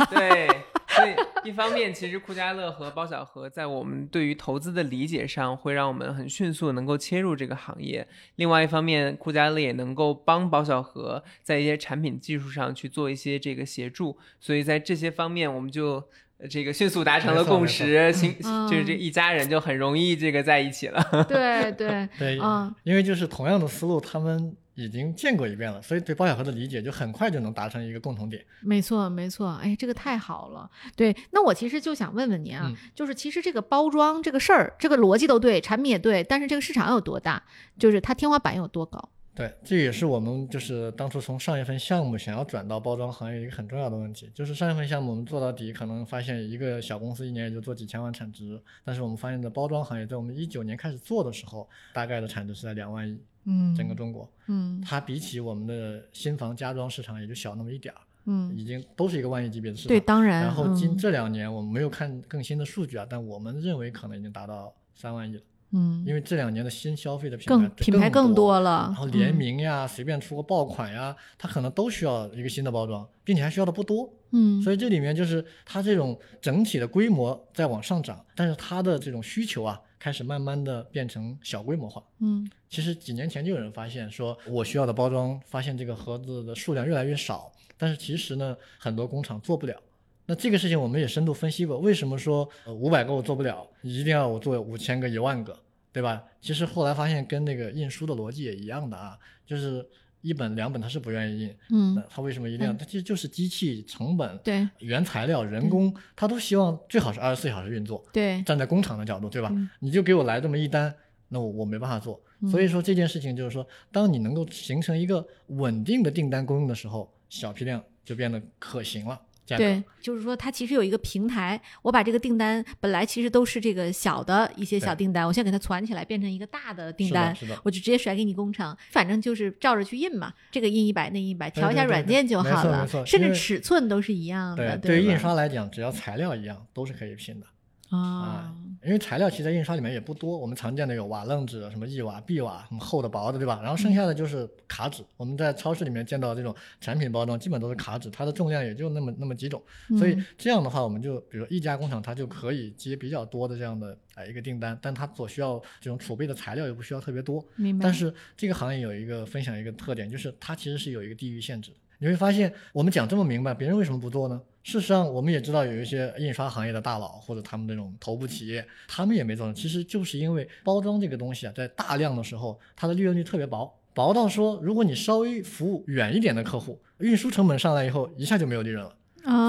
[0.10, 0.48] 对，
[0.88, 8.08] 所以一方面，其实酷家乐和包小盒在我们对于投资的理解上，会让我们很迅速能够切入这个行业。
[8.36, 16.04] 另外一方面，酷家乐也能够帮包小盒在一些产品技术上去做一些这个协助，所以在这些方面，我们就。
[16.42, 21.26] 呃这个迅速达成了共识，行，嗯就是这一家人就很容易这个在一起了。
[21.28, 28.44] 对对， 对，嗯因为就是同样的思路，他们已经见过一遍了，所以对包小盒的理解就很快就能达成一个共同点。
[28.62, 30.68] 没错，没错，哎，这个太好了。
[30.96, 37.44] 对，那我其实就想问问您啊，嗯就是其实这个包装这个事儿，这个逻辑都对，产品也对，但是这个市场有多大，
[37.78, 39.10] 就是它天花板有多高？
[39.34, 54.82] 对，这也是我们就是当初从上一份项目想要转到包装行业一个很重要的问题，就是上一份项目我们做到底，可能发现一个小公司一年也就做几千万产值，但是我们发现的包装行业在我们一九年开始做的时候，大概的产值是在两万亿，嗯，整个中国，嗯。
[54.82, 59.88] 它比起我们的新房家装市场也就小那么一点儿，嗯，已经都是一个万亿级别的市场。
[59.88, 65.42] 对，当然，然后近嗯这两年我们没有看更新的数据啊，但我们认为可能已经达到三万亿了，
[65.72, 74.10] 嗯，因为这两年的新消费的品更牌品牌更多多了，然后联嗯，名呀，随便出个爆款呀，它可能都需要一个新的包装，并且还需要的不多。
[74.32, 82.04] 嗯，所以这里面就是它这种整体的规模在往上涨，但是它的这种需求啊，开始慢慢的变成小规模化。
[82.20, 89.76] 嗯其实几年前就有人发现说，我需要的包装，发现这个盒子的数量越来越少，但是其实呢，很多工厂做不了。
[90.32, 95.54] 那这个事情我们也深度分析过，为什么说呃五百个我做不了，一定要我做五千个、一万个，
[95.92, 96.24] 对吧？
[96.40, 99.86] 其实后来发现跟那个印书的逻辑也一样的啊，就是
[100.22, 102.72] 一本两本他是不愿意印，那嗯，他为什么一定要？
[102.72, 108.02] 他其实就是机器成本、对原材料、人工，他都希望最好是二十四小时运作。
[108.14, 109.50] 对，站在工厂的角度，对吧？
[109.52, 110.96] 嗯你就给我来这么一单，
[111.28, 112.18] 那我我没办法做。
[112.50, 119.20] 所以说这件事情就是说，当你能够形成一个稳定的订单供应的时候，小批量就变得可行了。
[119.46, 137.48] 价格对，就是说它其实有一个平台，我把这个订单本来其实都是这个小的一些小订单，我现在给它攒起来变成一个大的订单，我就直接甩给你工厂，反正就是照着去印嘛，这个印一百，那一百，调一下对对对软件就好了甚至尺寸都是一样的，对，于印刷来讲，只要材料一样，都是可以拼的
[137.90, 143.60] 啊啊。，因为材料其实在印刷里面也不多，我们常见的有瓦楞纸、什么一瓦、壁瓦，很厚的、薄的，对吧？
[143.62, 145.04] 然后剩下的就是卡纸。
[145.18, 149.62] 我们在超市里面见到这种产品包装，基本都是卡纸，它的重量也就那么那么几种。
[149.98, 157.46] 所以嗯这样的话，我们就比如说一家工厂，它就可以接比较多的这样的呃一个订单，但它所需要这种储备的材料也不需要特别多。
[157.56, 161.78] 明白，但是这个行业有一个分享一个特点，就是它其实是有一个地域限制的。
[162.00, 164.42] 你会发现，我们讲这么明白，别人为什么不做呢？
[164.64, 169.54] 事实上，我们也知道有一些印刷行业的大佬或者他们这种头部企业，他们也没做呢。
[169.54, 178.96] 其实就是因为包装这个东西啊，在大量的时候，它的利润率特别薄，薄到说，如果你稍微服务远一点的客户，运输成本上来以后，一下就没有利润了。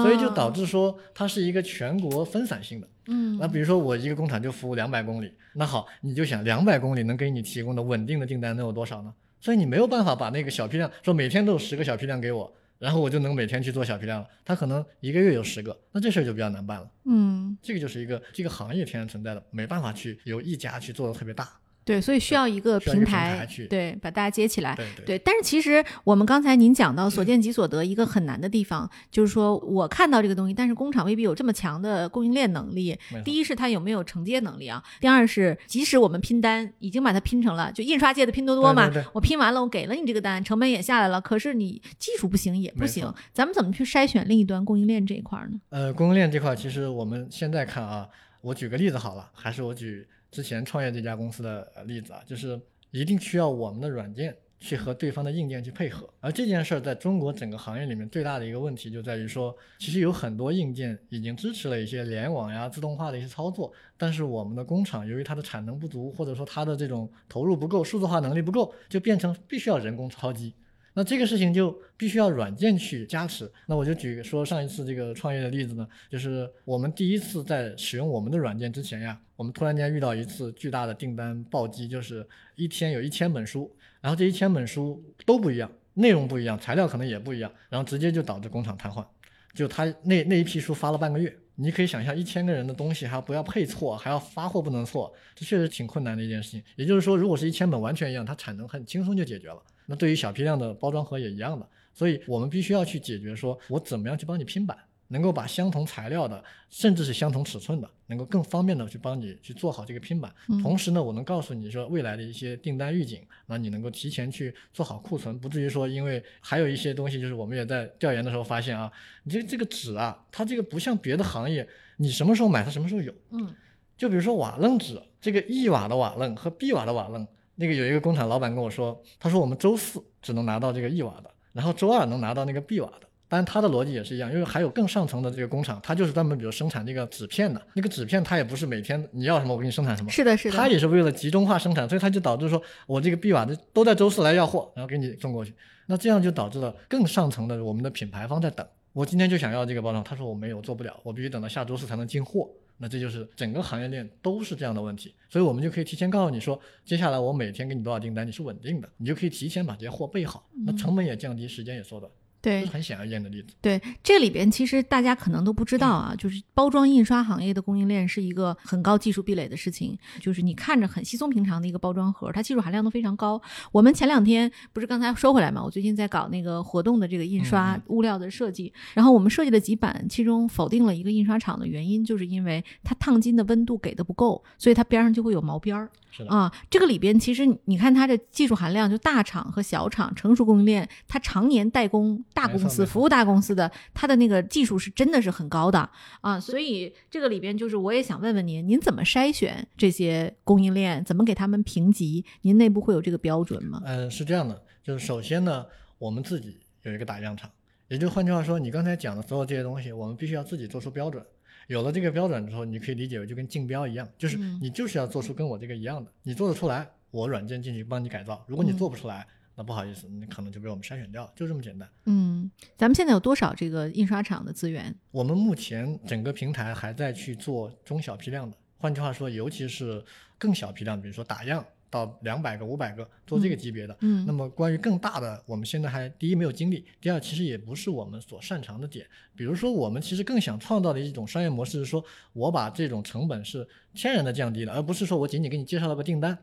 [0.03, 2.87] 所以就导致致说它是一个全国分散性的。
[3.07, 9.13] 嗯那比如说我一个工厂就服务两百公里，那好，你就想两百公里能给你提供的稳定的订单能有多少呢？
[9.41, 14.27] 所以你没有办法把那个小批量说每天都有十个小批量给我，然后我就能每天去做小批量了。
[14.43, 16.91] 他可能一个月有十个，那这事儿就比较难办了。
[17.05, 21.49] 嗯这个就是一个这个行业天然存在的，没办法去由一家去做的特别大。
[21.85, 24.75] 对，所以需要一个平台，对，把大家接起来。
[24.75, 32.97] 对对对，但是其实我们刚才您讲到所见即所得，一个很难的地方就是说我看到这个东西，但是工厂未必有这么强的供应链能力。
[33.25, 45.59] 第一是它有没有承接能力啊，第二是即使我们拼单已经把它拼成了，就印刷界的拼多多嘛，我拼完了，我给了你这个单，成本也下来了，可是你技术不行也不行，咱们怎么去筛选另一端供应链这一块呢？
[45.69, 48.07] 呃，供应链这块，其实我们现在看啊，
[48.41, 56.09] 我举个例子好了，还是我举之前创业这家公司的例子啊，就是一定需要我们的软件去和对方的硬件去配合。
[56.19, 70.55] 而这件事儿在中国整个行业里面最大的一个问题就在于说，其实有很多硬件已经支持了一些联网呀、自动化的一些操作，但是我们的工厂由于它的产能不足，或者说它的这种投入不够、数字化能力不够，就变成必须要人工操机。
[70.95, 73.51] 那这个事情就必须要软件去加持。
[73.65, 89.05] 那我就举说上一次这个创业的例子呢，就是我们第一次在使用我们的软件之前呀，我们突然间遇到一次巨大的订单暴击，就是一天有一千本书，然后这一千本书都不一样，内容不一样，材料可能也不一样，然后直接就导致工厂瘫痪。
[89.53, 96.63] 就他那那一批书发了半个月，你可以想象一千个人的东西还要不要配错，还要发货不能错，这确实挺困难的一件事情。
[96.75, 99.61] 也就是说，如果是一千本完全一样，它产能很轻松就解决了。
[99.85, 104.77] 那对于小批量的包装盒也一样的，所以我们必须要去解决说，我怎么样去帮你拼版，
[105.13, 110.33] 能够把相同材料的，甚至是相同尺寸的，能够更方便的去帮你去做好这个拼板。
[110.49, 118.91] 嗯同时呢，我能告诉你说未来的一些订单预警，那你能够提前去做好库存，不至于说因为还有一些东西，就是我们也在调研的时候发现啊，
[119.23, 123.13] 你这这个纸啊，它这个不像别的行业，你什么时候买它什么时候有。
[123.29, 123.53] 嗯
[123.95, 133.07] 就比如说瓦楞纸，这个一瓦的瓦楞和 B 瓦的瓦楞，那个有一个工厂老板跟我说，他说我们周四只能拿到这个一瓦的，然后周二能拿到那个 B 瓦的。
[133.33, 145.51] 当然，它的逻辑也是一样，因为还有更上层的这个工厂，它就是专门比如生产这个纸片的，那个纸片它也不是每天你要什么我给你生产什么，是的，是的，它也是为了集中化生产，所以它就导致说我这个 B 瓦的都在周四来要货，然后给你送过去。
[145.87, 152.47] 那这样就导致了更上层的我们的品牌方在等，我今天就想要这个包装，他说我没有做不了，我必须等到下周四才能进货。
[152.77, 163.53] 那这就是整个行业链都是这样的问题，所以我们就可以提前告诉你说，接下来我每天给你多少订单，你是稳定的，你就可以提前把这些货备好，那成本也降低，时间也缩短，这对是很显而易见的例子。
[163.61, 169.97] 对，这里边其实大家可能都不知道啊，就是包装印刷行业的供应链是一个很高技术壁垒的事情。
[170.19, 173.41] 就是你看着很稀松平常的一个包装盒，它技术含量都非常高。
[173.71, 185.89] 我们前两天不是刚才说回来嘛，我最近在搞那个活动的这个印刷嗯物料的设计，然后我们设计了几版，其中否定了一个印刷厂的原因，就是因为它烫金的温度给的不够，所以它边上就会有毛边儿。
[186.15, 195.89] 是的，啊，这个里边其实你看它的技术含量，就大厂和小厂、成熟供应链，它常年代工大公司、服务大公司的，它的那个技术是真的是很高的
[196.21, 196.39] 啊。
[196.39, 202.23] 所以这个里边就是我也想问问您，您怎么筛选这些供应链，怎么给他们评级？
[202.43, 203.81] 您内部会有这个标准吗？
[203.85, 205.65] 嗯，是这样的，就是首先呢，
[205.97, 207.49] 我们自己有一个打样厂，
[207.87, 211.25] 也就换句话说，你刚才讲的所有这些东西，我们必须要自己做出标准。
[211.67, 221.87] 有了这个标准之后，你可以理解为就跟竞标一样，就是嗯你就是要做出跟我这个一样的，你做得出来，我软件进去帮你改造；如果你嗯做不出来，那不好意思，你可能就被我们筛选掉，就这么简单。
[222.05, 224.93] 嗯，咱们现在有多少这个印刷厂的资源？
[225.11, 230.03] 我们目前整个平台还在去做中小批量的，换句话说，尤其是
[230.37, 233.95] 更小批量，比如说打样到两百个、五百个做这个级别的。
[234.01, 239.05] 嗯那么关于更大的，我们现在还第一没有精力，第二其实也不是我们所擅长的点。
[239.35, 242.03] 比如说，我们其实更想创造的一种商业模式是说，
[242.33, 246.35] 我把这种成本是天然的降低了，而不是说我仅仅给你介绍了个订单。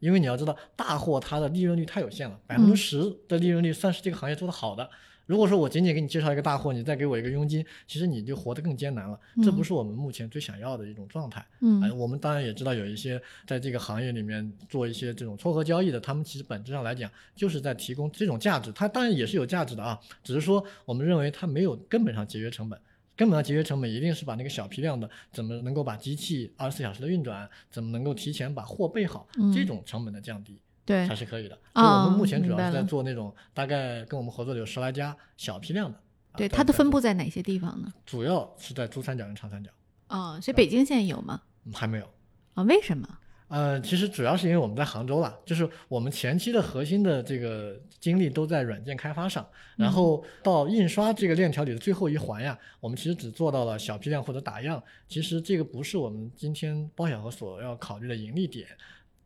[0.00, 4.90] 因为你要知道，大货它的利润率太有限了，百分之十的利润率算是这个行业做得好的。
[5.26, 9.18] 如果说我仅仅给你介绍一个大货，你再给我一个佣金，其实你就活得更艰难了。
[9.42, 11.44] 这不是我们目前最想要的一种状态。
[11.60, 22.80] 嗯哎，我们当然也知道有一些在这个行业里面做一些这种撮合交易的，他们其实本质上来讲就是在提供这种价值，它当然也是有价值的啊，只是说我们认为它没有根本上节约成本。
[23.16, 31.58] 根本上节约成本一定是把那个小批量的怎么能够把机器二十四小时的运转，怎么能够提前把货备好，嗯这种成本的降低对才，是可以的。
[31.74, 37.92] 所以我哦们目前主要是在做那种大概跟我们合作的有十来家小批量的，啊对，它的分布在哪些地方呢？
[38.06, 39.70] 主要是在珠三角跟长三角，
[40.08, 41.42] 哦，所以北京现在有吗？
[41.64, 42.08] 嗯还没有。
[42.54, 43.06] 啊，为什么？
[43.48, 49.46] 呃，其实主要是因为我们在杭州啦，就是我们前期的核心的这个精力都在软件开发上，
[49.76, 54.82] 然后到印刷这个链条里的最后一环呀，我们其实只做到了小批量或者打样。
[55.06, 58.66] 其实这个不是我们今天包小盒所要考虑的盈利点，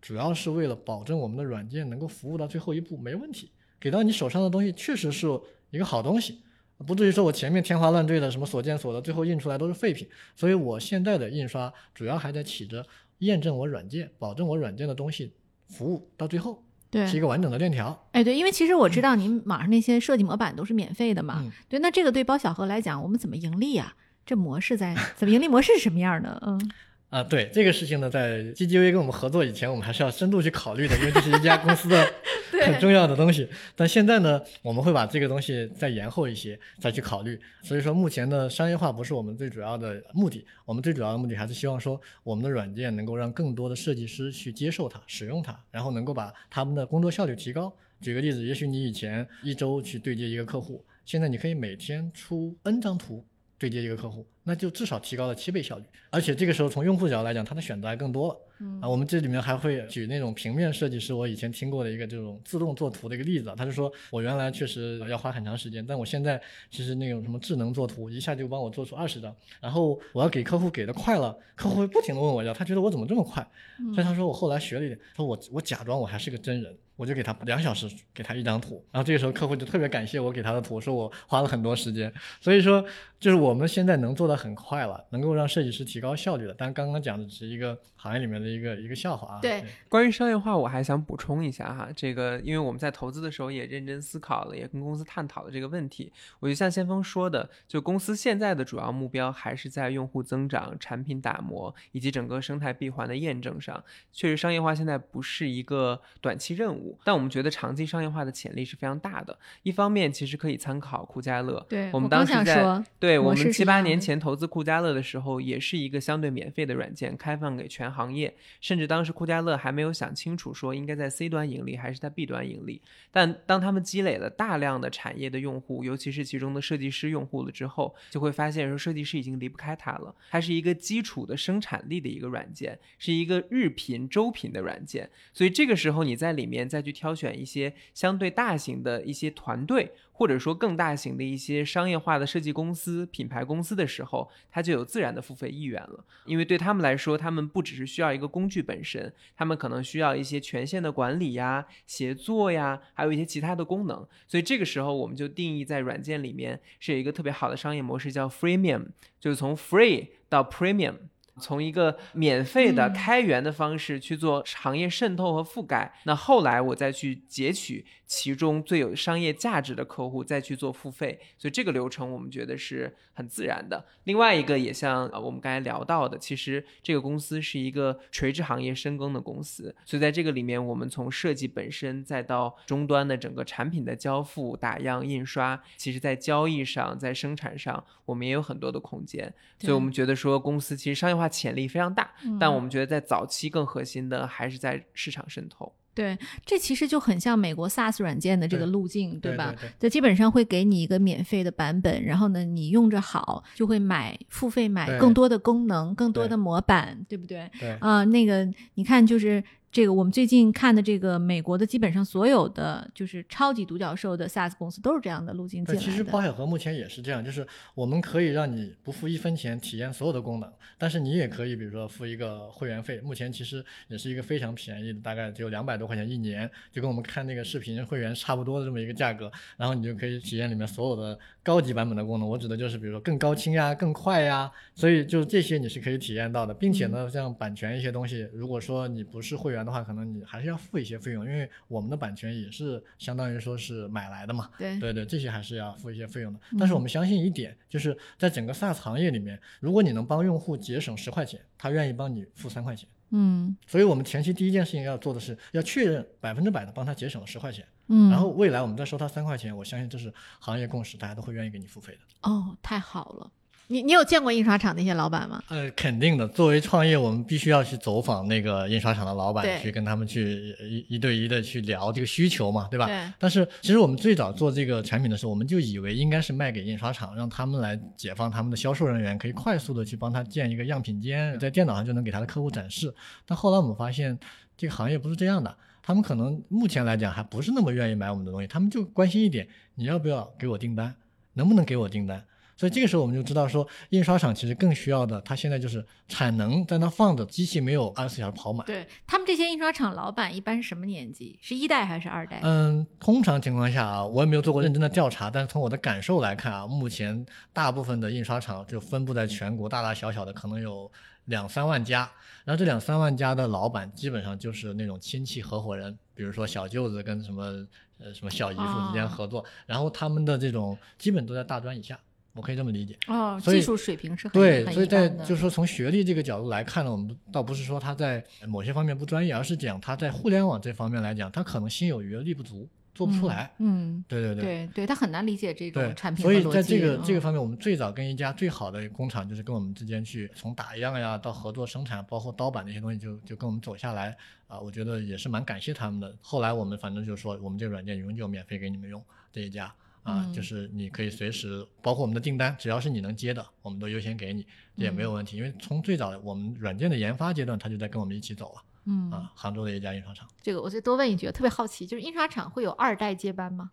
[0.00, 5.26] 主要是为了保证我们的软件能够服务到最后一步没问题，给到你手上的东西确实是
[5.70, 6.40] 一个好东西。
[6.86, 10.08] 不至于说我前面天花乱坠的什么所见所得，最后印出来都是废品。
[10.34, 12.86] 所以我现在的印刷主要还在起着
[13.18, 15.34] 验证我软件，保证我软件的东西
[15.68, 18.08] 服务到最后对，是一个完整的链条。
[18.12, 23.94] 哎，对，因为其实我知道您网上那些设计模板都是免费的嘛，嗯对，那这个对包小何来讲，我们怎么盈利啊？
[24.24, 26.42] 这模式在怎么盈利模式是什么样的？
[26.46, 26.70] 嗯，
[27.10, 32.06] 啊，对这个事情呢，在 GGV 跟我们合作以前，我们还是要深度去考虑的，因为这是一家公司的
[32.64, 33.48] 很重要的东西。
[33.74, 37.36] 但现在呢，我们会把这个东西再延后一些，再去考虑。
[37.62, 47.72] 所以说，目前的商业化不是我们最主要的目的，我们最主要的目的还是希望说，我们的软件能够让更多的设计师去接受它、使用它，然后能够把他们的工作效率提高。
[48.00, 53.26] 举个例子，也许你以前一周去对接一个客户，现在你可以每天出 N 张图
[53.58, 55.84] 对接一个客户，那就至少提高了七倍效率。
[56.10, 58.36] 而且这个时候从用户角度来讲，他的选择还更多了。
[58.62, 73.46] 嗯啊，我们这里面还会举那种平面设计师，我以前听过的一个这种自动做图的一个例子啊，他就说我原来确实要花很长时间，但我现在其实那种什么智能做图，一下就帮我做出二十张，然后我要给客户给的快了，客户会不停的问我要，他觉得我怎么这么快？
[73.78, 82.84] 嗯所以他说我后来学了一点，他说我我假装我还是个真人，我就给他两小时给他一张图，然后这个时候客户就特别感谢我给他的图，说我花了很多时间，所以说
[83.18, 89.40] 就是我们现在能做的很快了，能够让设计师提高效率的，但刚刚讲的只是一个行业里面的一个一个笑话啊。
[89.42, 96.10] 对关于商业化，我还想补充一下哈，这个因为我们在投资的时候也认真思考了，也跟公司探讨了这个问题。
[96.38, 103.82] 我就像先锋说的，就公司现在的主要目标还是在用户增长、产品打磨以及整个生态闭环的验证上。
[104.12, 109.38] 确实，商业化现在不是一个短期任务，但我们觉得长期商业化的潜力是非常大的。
[109.62, 118.34] 一方面，其实可以参考酷家乐，对，我们当时在对我们七八年前投资酷家乐的时候，也是一个相对免费的软件，开放给全行业。
[118.60, 122.80] 甚至当时酷家乐还没有想清楚说应该在 C 端盈利还是在 B 端盈利。
[123.10, 130.14] 但当他们积累了大量的产业的用户，尤其是其中的设计师用户了之后，就会发现说设计师已经离不开它了。
[130.30, 135.10] 它是一个基础的生产力的一个软件，是一个日频、周频的软件。
[135.32, 139.92] 所以这个时候你在里面再去挑选一些相对大型的一些团队。
[140.20, 146.04] 或者说更大型的一些商业化的设计公司、品牌公司的时候，它就有自然的付费意愿了。
[146.26, 154.06] 因为对他们来说，他们不只是需要一个工具本身，他们可能需要一些权限的管理呀、协作呀，还有一些其他的功能。
[154.28, 160.96] 所以这个时候，我们就定义在软件里面是有一个特别好的商业模式，叫 freemium，就是从 free 到 premium。
[161.40, 173.86] 从一个免费的嗯开源的方式去做行业渗透和覆盖，那后来我再去截取其中最有商业价值的客户再去做付费，所以这个流程我们觉得是很自然的。
[174.02, 189.32] 另外一个也像呃我们刚才聊到的，其实这个公司是一个垂直行业深耕的公司，所以在这个里面，我们从设计本身再到终端的整个产品的交付、打样、印刷，其实在交易上、在生产上，我们也有很多的空间。
[189.60, 195.72] 所以我们觉得说公司其实商业化潜力非常大，但我们觉得在早期更核心的还是在市场渗透。
[196.00, 199.52] 对，这其实就很像美国 SaaS 软件的这个路径，吧？
[199.52, 207.50] 对对对这基本上会给你一个免费的版本，然后呢，你用着好，就会买付费买更多的功能、更多的模板，对不对？
[207.58, 209.42] 对啊、那个你看，就是
[209.72, 215.90] 这个我们最近看的这个美国的，基本上所有的就是超级独角兽的 SaaS 公司都是这样的路径进对，来的。
[215.90, 232.28] 其实包小盒目前也是这样，就是我们可以让你不付一分钱体验所有的功能，但是你也可以比如说付一个会员费，目前其实也是一个非常便宜的，大概只有两百多块钱一年，就跟我们看那个视频会员差不多的这么一个价格，然后你就可以体验里面所有的高级版本的功能。
[232.28, 244.50] 我指的就是比如说更高清呀、更快呀，所以就这些你是可以体验到的，并且呢，像版权一些东西，如果说你不是会员的话，可能你还是要付一些费用，因为我们的版权也是相当于说是买来的嘛。
[244.58, 246.40] 对对对，这些还是要付一些费用的。
[246.58, 252.88] 但是我们相信一点，就是在整个 SaaS 行业里面，如果你能帮用户节省十块钱，他愿意帮你付三块钱。
[253.12, 262.30] 嗯所以我们前期第一件事情要做的是要确认百分之百的帮他节省了十块钱，嗯，然后未来我们再收他三块钱，我相信这是行业共识，大家都会愿意给你付费的。
[262.30, 263.30] 哦，太好了。
[263.72, 265.40] 你你有见过印刷厂那些老板吗？
[265.48, 266.26] 呃，肯定的。
[266.26, 272.86] 作为创业，我们必须要去走访那个印刷厂的老板对，去跟他们去一一对一的去聊这个需求嘛，对吧？
[272.86, 282.92] 对但是其实我们最早做这个产品的时候，我们就以为应该是卖给印刷厂，让他们来解放他们的销售人员，可以快速的去帮他建一个样品间，在电脑上就能给他的客户展示。
[283.24, 284.18] 但后来我们发现，
[284.56, 285.56] 这个行业不是这样的。
[285.82, 290.94] 他们可能目前来讲还不是那么愿意买我们的东西，他们就关心一点，你要不要给我订单，
[291.34, 292.24] 能不能给我订单。
[292.56, 298.66] 所以这个时候我们就知道说，印刷厂其实更需要的，它现在就是产能在那放着，机器没有二十四小时跑满。
[298.66, 301.38] 对他们这些印刷厂老板一般是什么年纪？
[301.40, 302.38] 是一代还是二代？
[302.42, 307.24] 嗯，通常情况下啊，我也没有做过认真的调查，但是从我的感受来看啊，目前
[307.54, 310.92] 大部分的印刷厂就分布在全国，大大小小的可能有
[311.30, 312.10] 两三万家。
[312.42, 317.44] 然后这两三万家的老板基本上就是那种亲戚合伙人，比如说小舅子跟什么
[317.98, 322.00] 呃什么小姨夫之间哦合作，然后他们的这种基本都在大专以下，
[322.32, 322.98] 我可以这么理解。
[323.08, 333.50] 哦，所以技术水平是很对，很所以在就是说从学历这个角度来看呢，我们倒不是说他在某些方面不专业，而是讲他在互联网这方面来讲，他可能心有余而力不足，做不出来。
[333.58, 344.16] 嗯，对对对对对，他很难理解这对种产品所以在这个这个嗯方面，我们最早跟一家最好的工厂，就是跟我们之间去从打样呀到合作生产，包括刀板那些东西就，就跟我们走下来
[344.46, 346.14] 啊，我觉得也是蛮感谢他们的。
[346.20, 349.72] 后来我们反正就说，我们这个软件永久免费给你们用这一家。
[350.02, 355.36] 啊，嗯就是你可以随时，包括我们的订单，只要是你能接的，我们都优先给你，这也没嗯有问题。
[355.36, 359.32] 因为从最早我们软件的研发阶段，他就在跟我们一起走了嗯，啊。
[359.34, 363.70] 杭州的一家印刷厂，这个我再多问一句，特别好奇，就是印刷厂会有二代接班吗？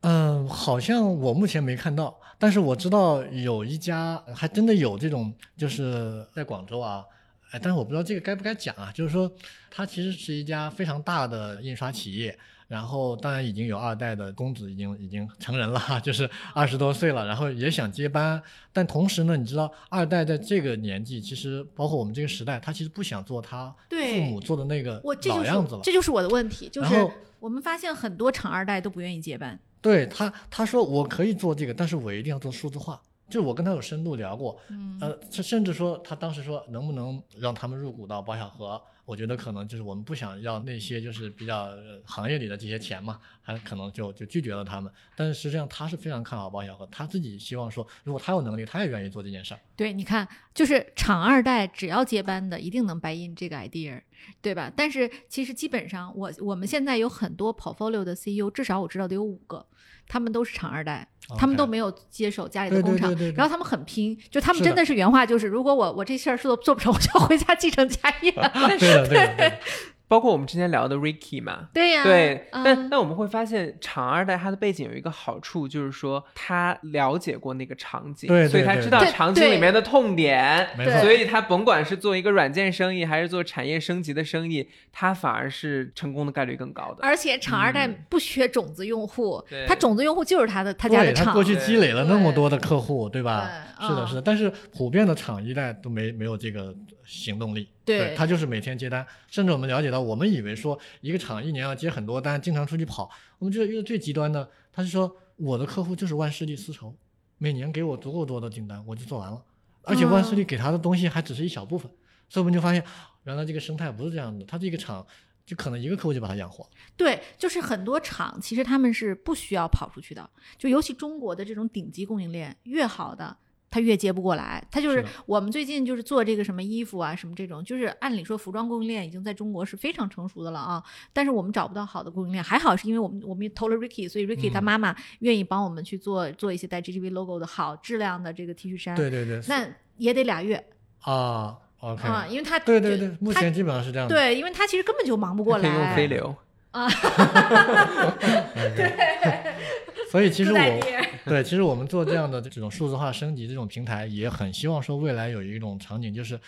[0.00, 7.04] 嗯，好像我目前没看到，但是我知道有一家还真的有这种，就是在广州啊，
[7.50, 9.30] 哎，但是我不知道这个该不该讲啊，就是说
[9.70, 12.38] 它其实是一家非常大的印刷企业。
[12.66, 18.42] 然后，当然已经有二代的公子已经已经成人了，就是二十多岁了，然后也想接班，
[18.72, 25.80] 但同时呢，你知道二代在这个年纪，其实包括我们这个时代，他其实不想做他父母做的那个老样子了。
[25.82, 29.58] 这就是我的问题，就是我们发现很多厂二代都不愿意接班。
[29.80, 33.00] 对他，他说我可以做这个，但是我一定要做数字化。
[33.26, 41.68] 就是我跟他有深度聊过，嗯呃，甚甚至说他当时说能不能让他们入股到包小盒，我觉得可能就是我们不想要那些就是比较、
[42.04, 44.90] 行业里的这些钱嘛，还可能就就拒绝了他们。
[45.14, 49.60] 但是实际上他是非常看好保险盒，他自己希望说，如果他有能力，他也愿意做这件事儿。
[49.76, 54.00] 对，你看，就是厂二代只要接班的，一定能 buy in 这个 idea，
[54.40, 54.72] 对吧？
[54.74, 59.66] 但是其实基本上我，我们现在有很多 portfolio 的 CEO，至少我知道得有五个，
[60.08, 61.06] 他们都是厂二代。
[61.38, 68.30] 他们都没有接手家里的工厂，对对对对然后他们很拼，就他们真的是原话就是，如果我我这事儿做做不成，我就要回家继承家业。
[68.68, 69.58] 对，对的，对的。
[70.14, 86.98] 包括我们之前聊的 Ricky 嘛，对呀、对，嗯但但我们会发现，厂二代他的背景有一个好处，就是说他了解过那个场景，对对对所以他知道场景里面的痛点，没对错所以他甭管是做一个软件生意，还是做产业升级的生意，他反而是成功的概率更高的。
[87.02, 91.26] 而且厂二代不缺种子用户，对他种子用户就是他的他家的厂。
[91.26, 93.50] 他过去积累了那么多的客户，对吧？
[93.80, 94.22] 对是的，嗯是的。
[94.22, 96.72] 但是普遍的厂一代都没没有这个
[97.04, 97.68] 行动力。
[97.84, 106.94] 对他就是每天接单，甚至我们了解到，我们以为说一个厂一年要接很多单，经常出去跑，我们觉得遇到最极端的，他是说我的客户就是万事利丝绸，
[107.36, 109.44] 每年给我足够多的订单，我就做完了，
[109.82, 111.90] 而且万事利给他的东西还只是一小部分，
[112.28, 112.82] 所以我们就发现，
[113.24, 115.06] 原来这个生态不是这样的，他这个厂
[115.44, 116.66] 就可能一个客户就把它养活。
[116.96, 123.36] 对，就是很多厂其实他们是不需要跑出去的，就尤其中国的这种顶级供应链越好的。
[123.74, 130.80] 他越接不过来，他就是我们最近就是做这个什么衣服啊，什么这种，就是按理说服装供应链已经在中国是非常成熟的了啊，
[131.12, 134.64] 但是我们找不到好的供应链，还好是因为我们我们投了 Ricky，所以 Ricky 他嗯。
[134.64, 139.66] 妈妈愿意帮我们去做做一些带 GGV logo 的好质量的这个 T 恤衫，对对对，那
[139.96, 140.64] 也得俩月
[141.00, 144.14] 啊，OK，、啊，因为他对对对，目前基本上是这样的。
[144.14, 146.34] 对，因为他其实根本就忙不过来可以用来飞流。
[150.14, 150.58] 所以其实我
[151.26, 156.38] 对，其实我们做这样的这种数字化升级这种平台，也很希望说未来有一种场景，就是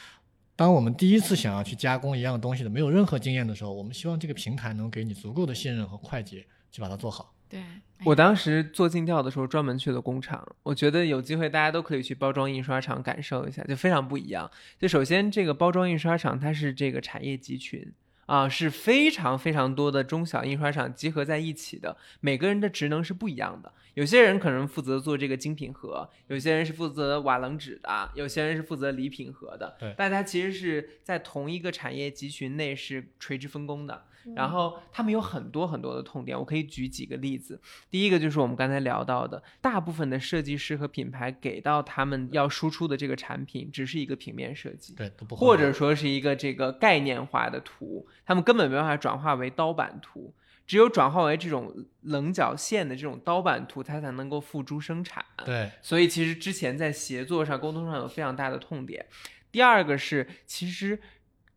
[0.54, 7.34] 当我们第一次想要去加工一样东西的，没有任何经验的时候，我们希望这个平台能给你足够的信任和快捷去把它做好。
[7.48, 10.46] 对，哎我当时做尽调的时候，专门去了工厂。
[10.62, 14.48] 我觉得有机会大家都可以去包装印刷厂感受一下，就非常不一样。
[14.78, 17.92] 就首先，这个包装印刷厂它是这个产业集群
[18.26, 23.72] 啊，是非常非常多的中小印刷厂集合在一起的，每个人的职能是不一样的。
[23.94, 29.74] 有些人可能负责做这个精品盒，有些人是负责瓦楞纸的，有些人是负责礼品盒的。
[29.80, 34.04] 对大家其实是在同一个产业集群内是垂直分工的。
[34.26, 37.60] 嗯然后他们有很多很多的痛点，我可以举几个例子。
[37.90, 50.34] 第一个就是我们刚才聊到的，大部分的设计师和品牌给到他们要输出的这个产品，只是一个平面设计，对，都不或者说是一个这个概念化的图，他们根本没办法转化为刀版图。
[50.66, 55.24] 只有转化为这种棱角线的这种刀版图，它才能够付诸生产。
[55.44, 59.06] 对所以其实之前在协作上、沟通上有非常大的痛点。
[59.52, 60.98] 第二个是，其实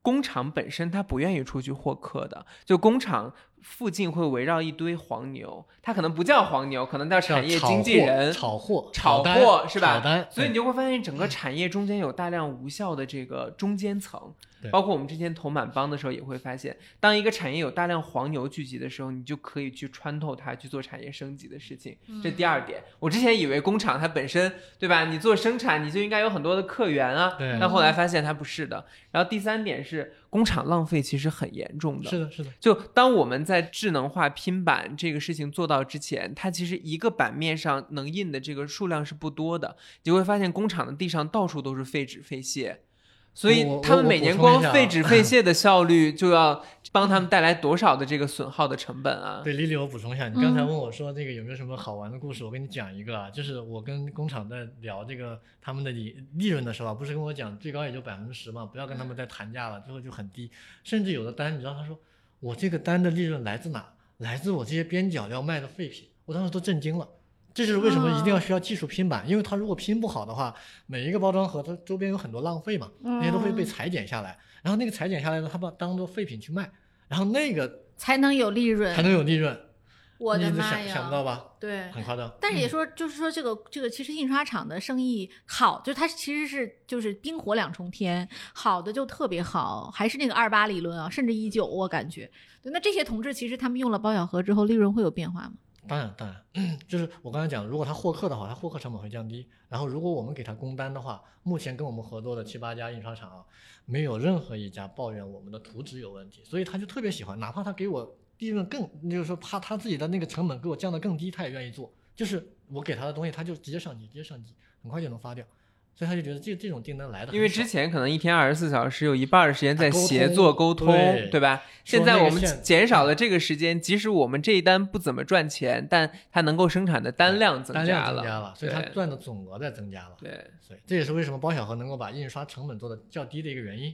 [0.10, 3.32] 工厂本身他不愿意出去获客的，就工厂
[3.62, 8.32] 附近会围绕一堆黄牛，它可能不叫黄牛，可能叫产业经纪人。
[8.32, 14.34] 炒货、炒货是吧，所以你就会发现整个产业中间有大量无效的这个中间层，
[14.72, 21.98] 包括我们之前投满帮的时候也会发现，当一个产业有大量黄牛聚集的时候，你就可以去穿透它，去做产业升级的事情。
[22.24, 28.86] 这第二点，我之前以为工厂它本身对吧，你做生产你就应该有很多的客源啊，对但后来发现它不是的。
[29.12, 42.82] 然后第三点是工厂浪费其实很严重的，是的，是的，就当我们在智能化拼板这个事情做到之前，它其实一个版面上能印的这个数量是不多的，你会发现工厂的地上到处都是废纸废屑，
[43.40, 46.62] 所以他们每年光废纸废屑的效率就要
[46.92, 49.40] 帮他们带来多少的这个损耗的成本啊？
[49.42, 60.52] 对，丽丽，我补充一下，你刚才嗯问我说这个有没有什么好玩的故事，我跟你讲一个啊，就是我跟工厂在聊这个他们的利利润的时候啊，不是跟我讲最高也就百分之十嘛，不要跟他们再谈价了，最后就很低，
[60.84, 61.98] 甚至有的单，你知道他说
[62.42, 63.94] 我这个单的利润来自哪？
[64.18, 67.08] 来自我这些边角料卖的废品，我当时都震惊了。
[67.54, 70.54] 这就是为什么一定要需要技术拼板，因为它如果拼不好的话，
[70.86, 76.72] 每一个包装盒它周边有很多浪费嘛，那些都会被嗯裁剪下来，然后那个裁剪下来呢，它把当做废品去卖，
[77.08, 79.02] 然后那个才能有利润才。
[79.02, 79.60] 能有利润。
[80.20, 80.86] 我的妈呀！
[80.86, 81.46] 想想不到吧？
[81.62, 82.30] 对，很夸张。
[82.42, 92.30] 但是也说，就是说这个这个，其实印刷厂的生意好，就是它其实是就是冰火两重天，好的就特别好，还是那个二八理论啊，甚至一九，我感觉。
[92.62, 95.54] 对，那这些同志其实他们用了包小盒之后，利润会有变化吗？
[95.88, 99.48] 当然，当然， 就是我刚才讲，如果他获客的话，他获客成本会降低。
[99.68, 103.46] 然后，如果我们给他工单的话，目前跟我们合作的七八家印刷厂啊，
[103.86, 111.92] 没有任何一家抱怨我们的图纸有问题，所以他就特别喜欢，哪怕他给我利润更，就是说怕他自己的那个成本给我降得更低，他也愿意做。
[112.16, 115.46] 就是我给他的东西，他就直接上机，直接上机，很快就能发掉，
[116.00, 120.88] 所以他就觉得这这种订单来的，因为之前可能一天二十四小时有一半儿的时间在协通作沟通，
[121.30, 121.62] 对吧？
[121.84, 130.16] 现在我们减少了这个时间，即使我们这一单不怎么赚钱，但它能够生产的单量增单加量增加了，所以它赚的总额在增加了。
[130.18, 130.32] 对，
[130.62, 133.94] 所以这也是为什么包小盒能够把印刷成本做的较低的一个原因。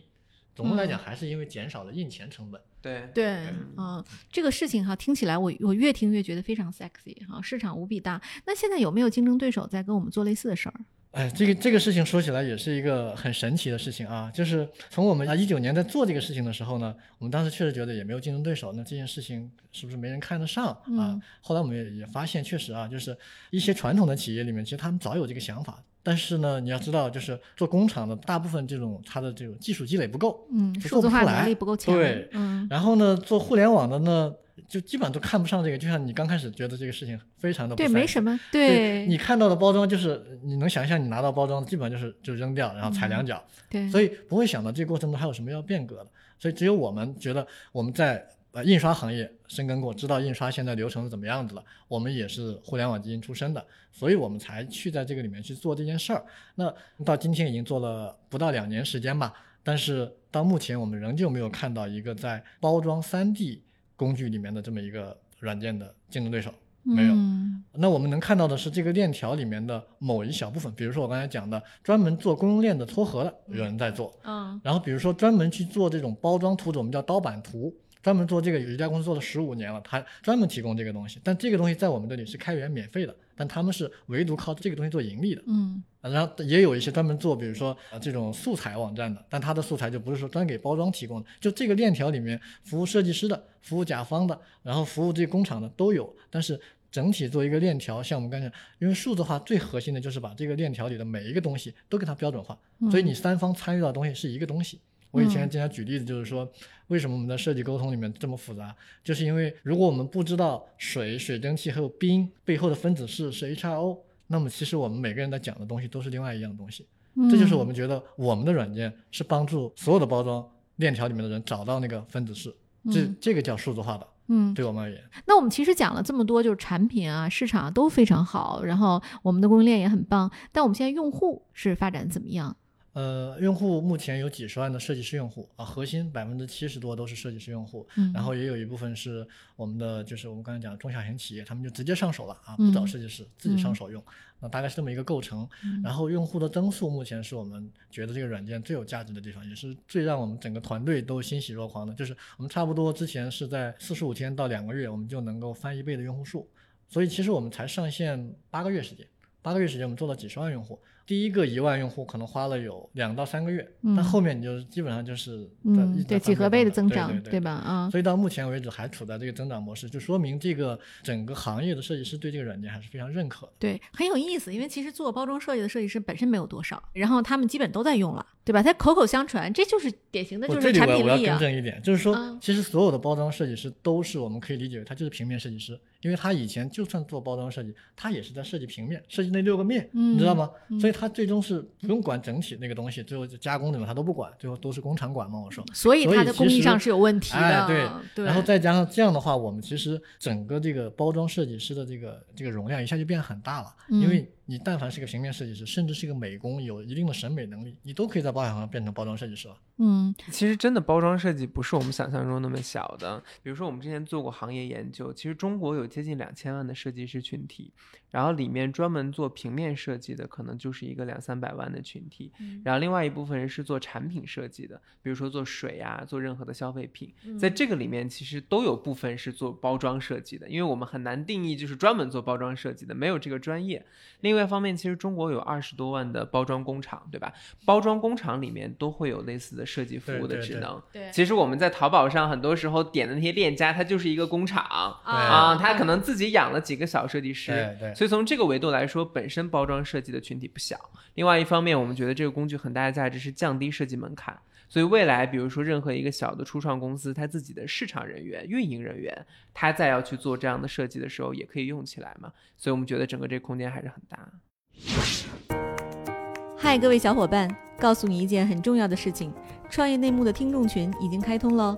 [0.53, 2.61] 总的来讲，还是因为减少了印钱成本。
[2.83, 8.21] 对，对，嗯嗯，这个事情哈，听起来我我越听越觉得非常 sexy 哈，市场无比大。
[8.45, 10.75] 那现在有没有竞争对手在跟我们做类似的事儿？
[11.15, 14.29] 哎，这个这个事情说起来也是一个很神奇的事情啊！
[14.33, 20.83] 就是从我们啊一九年在做这个事情的时候呢，我们当时确实觉得也没有竞争对手，那这件事情是不是没人看得上啊？
[20.87, 23.17] 嗯后来我们也也发现，确实啊，就是
[23.49, 31.95] 一些传统的企业里面，其实他们早有这个想法，但是呢，你要知道，就是做工厂的大部分这种它的这种技术积累不够，嗯，数字化能做不出来力不够强。
[31.95, 34.33] 对嗯然后呢，做互联网的呢，
[34.67, 35.77] 就基本上都看不上这个。
[35.77, 38.31] 就像你刚开始觉得这个事情非常的对，没什么。
[38.31, 46.07] 么，对你看到的包装就是你能想象你拿到包装基本上就是就扔掉，然后踩两脚，对，所以不会想到这个过程中还有什么要变革的。
[46.39, 51.63] 所以只有我们觉得我们在呃印刷行业深耕过，知道印刷现在流程是怎么样子了。
[51.87, 56.23] 我们也是互联网基因出身的，所以我们才去在这个里面去做这件事儿。
[56.55, 59.33] 那到今天已经做了不到两年时间吧，
[59.63, 63.59] 但是到目前我们仍旧没有看到一个在包装 3D
[63.95, 66.53] 工具里面的这么一个软件的竞争对手。
[66.83, 67.13] 没有。
[67.13, 74.57] 嗯那我们能看到的是这个链条里面的某一小部分，比如说我刚才讲的专门做供应链的撮合的有人在做，嗯。
[74.63, 77.75] 然后比如说专门去做这种包装图纸，我们叫刀版图，
[78.05, 85.41] 专门做这个有一家公司做了十五年了，他专门提供这个东西，但这个东西在我们这里是开源免费的，但他们是唯独靠这个东西做盈利的。
[85.47, 98.45] 嗯啊然后也有一些专门做，比如说呃这种素材网站的，但它的素材就不是说专给包装提供的，就这个链条里面服务设计师的、服务甲方的，然后服务这个工厂的都有，但是整体做一个链条，像我们刚才，
[98.77, 102.55] 因为数字化最核心的就是把这个链条里的每一个东西都给它标准化，
[102.91, 104.79] 所以你三方参与到的东西是一个东西。
[105.15, 106.47] 我以前经常举例子，就是说，
[106.87, 113.97] 为什么我们的设计沟通里面这么复杂，就是因为如果我们不知道水、水蒸气还有冰背后的分子式是 HRO，
[114.27, 116.85] 那么其实我们每个人在讲的东西都是另外一样东西。
[117.13, 120.45] 嗯，这就是我们觉得我们的软件是帮助所有的包装
[120.75, 122.53] 链条里面的人找到那个分子式，
[122.91, 124.53] 这嗯这个叫数字化的，嗯。
[124.53, 125.01] 对我们而言。
[125.25, 132.53] 那我们其实讲了这么多，就是产品啊、市场啊都非常好，然后我们的供应链也很棒，但我们现在用户是发展怎么样？
[132.95, 139.27] 呃，用户目前有几十万的设计师用户啊，核心百分之七十多都是设计师用户，嗯，然后也有一部分是
[139.57, 142.87] 我们的，就是我们刚才讲的中小型企业，他们就直接上手了啊，不找嗯。
[142.87, 144.01] 设计师，自己上手用，
[144.39, 145.45] 那大概是这么一个构成。
[145.65, 145.81] 嗯。
[145.83, 156.49] 然后用户的增速目前是我们觉得这个软件最有价值的地方，也是最让我们整个团队都欣喜若狂的，就是我们差不多之前是在四十五天到两个月，我们就能够翻一倍的用户数，
[156.87, 159.05] 所以其实我们才上线八个月时间，
[159.41, 160.79] 八个月时间我们做了几十万用户。
[161.05, 167.51] 第一个一万用户可能花了有两到三个月，嗯但后面你就是基本上就是在嗯，一对，几何倍的增对长，对对吧？
[167.51, 173.53] 啊，所以到目前为止还处在这个增长模式，就说明这个整个行业的设计师对这个软件还是非常认可的。
[173.59, 178.61] 对，很有意思，因为其实做包装设计的设计师本身没有多少，然后他们基本都在用了，对吧？
[178.61, 181.39] 它口口相传，这就是典型的我就是产这里我我要品力啊。
[181.39, 190.49] 更正一点，就是说嗯，其实所有的包装设计师都是我们可以理解为他就是平面设计师，因为他以前就算做包装设计，他也是在设计平面，设计那六个面，你知道吗？
[190.69, 195.39] 嗯所以他最终是不用管整体那个东西，最后就加工什么他都不管，最后都是工厂管嘛。
[195.39, 209.57] 我说，所以它的工艺上是有问题的，哎，对，对，然后再加上这样的话，我们其实整个这个包装设计师的这个这个容量一下就变得很大了，嗯因为你但凡是个平面设计师，甚至是一个美工，有一定的审美能力，你都可以在保险行变成包装设计师了。
[209.77, 213.21] 嗯其实真的包装设计不是我们想象中那么小的。
[213.43, 217.73] 比如说，我们之前做过行业研究，其实中国有接近两千万的设计师群体，
[218.15, 233.85] 然后里面专门做平面设计的可能就是一个两三百万的群体，嗯然后另外一部分人是做产品设计的，比如说做水呀、做任何的消费品，嗯在这个里面其实都有部分是做包装设计的，因为我们很难定义就是专门做包装设计的，没有这个专业。
[234.21, 237.33] 另外一方面，其实中国有二十多万的包装工厂，对吧？
[237.65, 240.81] 包装工厂里面都会有类似的设计服务的对对对职能。
[240.93, 244.63] 对其实我们在淘宝上很多时候点的那些链家，它就是一个工厂
[245.03, 247.51] 对啊，他可能自己养了几个小设计师。
[247.51, 250.77] 对对所以从这个维度来说，本身包装设计的群体不小。
[251.15, 254.37] 另外一方面，我们觉得这个工具很大的价值是降低设计门槛。
[254.67, 262.31] 所以未来，比如说任何一个小的初创公司，它自己的市场人员、运营人员，他再要去做这样的设计的时候，也可以用起来嘛。
[262.57, 264.27] 所以我们觉得整个这空间还是很大。
[266.57, 267.47] 嗨，各位小伙伴，
[267.79, 269.31] 告诉你一件很重要的事情：
[269.69, 271.77] 创业内幕的听众群已经开通喽。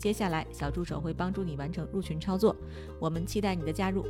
[0.00, 2.56] 接下来，小助手会帮助你完成入群操作。
[2.98, 4.06] 我们期待你的加入。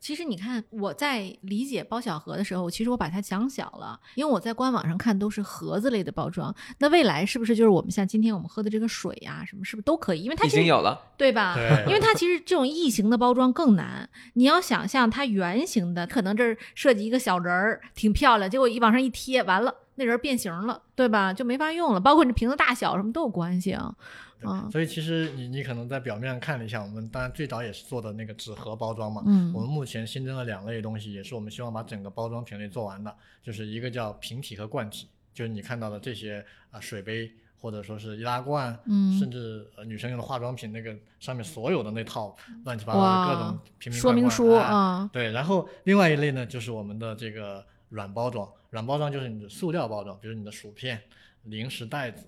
[0.00, 6.52] 其实你看，我在理解包小盒的时候，其实我把它讲小了，因为我在官网上看都是盒子类的包装。
[6.78, 10.22] 那未来是不是就是我们像今天我们喝的这个水呀、什么，是不是都可以？
[10.26, 11.54] 因为它已经有了，对吧？
[11.54, 14.10] 对因为它其实这种异形的包装更难。
[14.34, 21.32] 你要想象它圆形的，可能这儿设计一个小人儿，挺漂亮，结果一往上一贴，完了那人儿变形了，对吧？
[21.32, 22.00] 就没法用了。
[22.00, 23.94] 包括你瓶子大小什么都有关系啊。
[24.38, 29.22] 对嗯所以其实你你可能在表面上看了一下，我们当然最早也是做的那个纸盒包装嘛。
[29.26, 42.36] 嗯我们目前新增了两类东西，也是我们希望把整个包装品类做完的，就是一个叫瓶体和罐体，就是你看到的这些啊、水杯或者说是易拉罐，嗯甚至呃女生用的化妆品那个上面所有的那套
[42.66, 51.00] 乱七八糟的各种哇，瓶瓶说明书哎啊，对，然后另外一类呢，就是我们的这个软包装，软包装就是你的塑料包装，比如你的薯片、
[51.44, 52.26] 零食袋子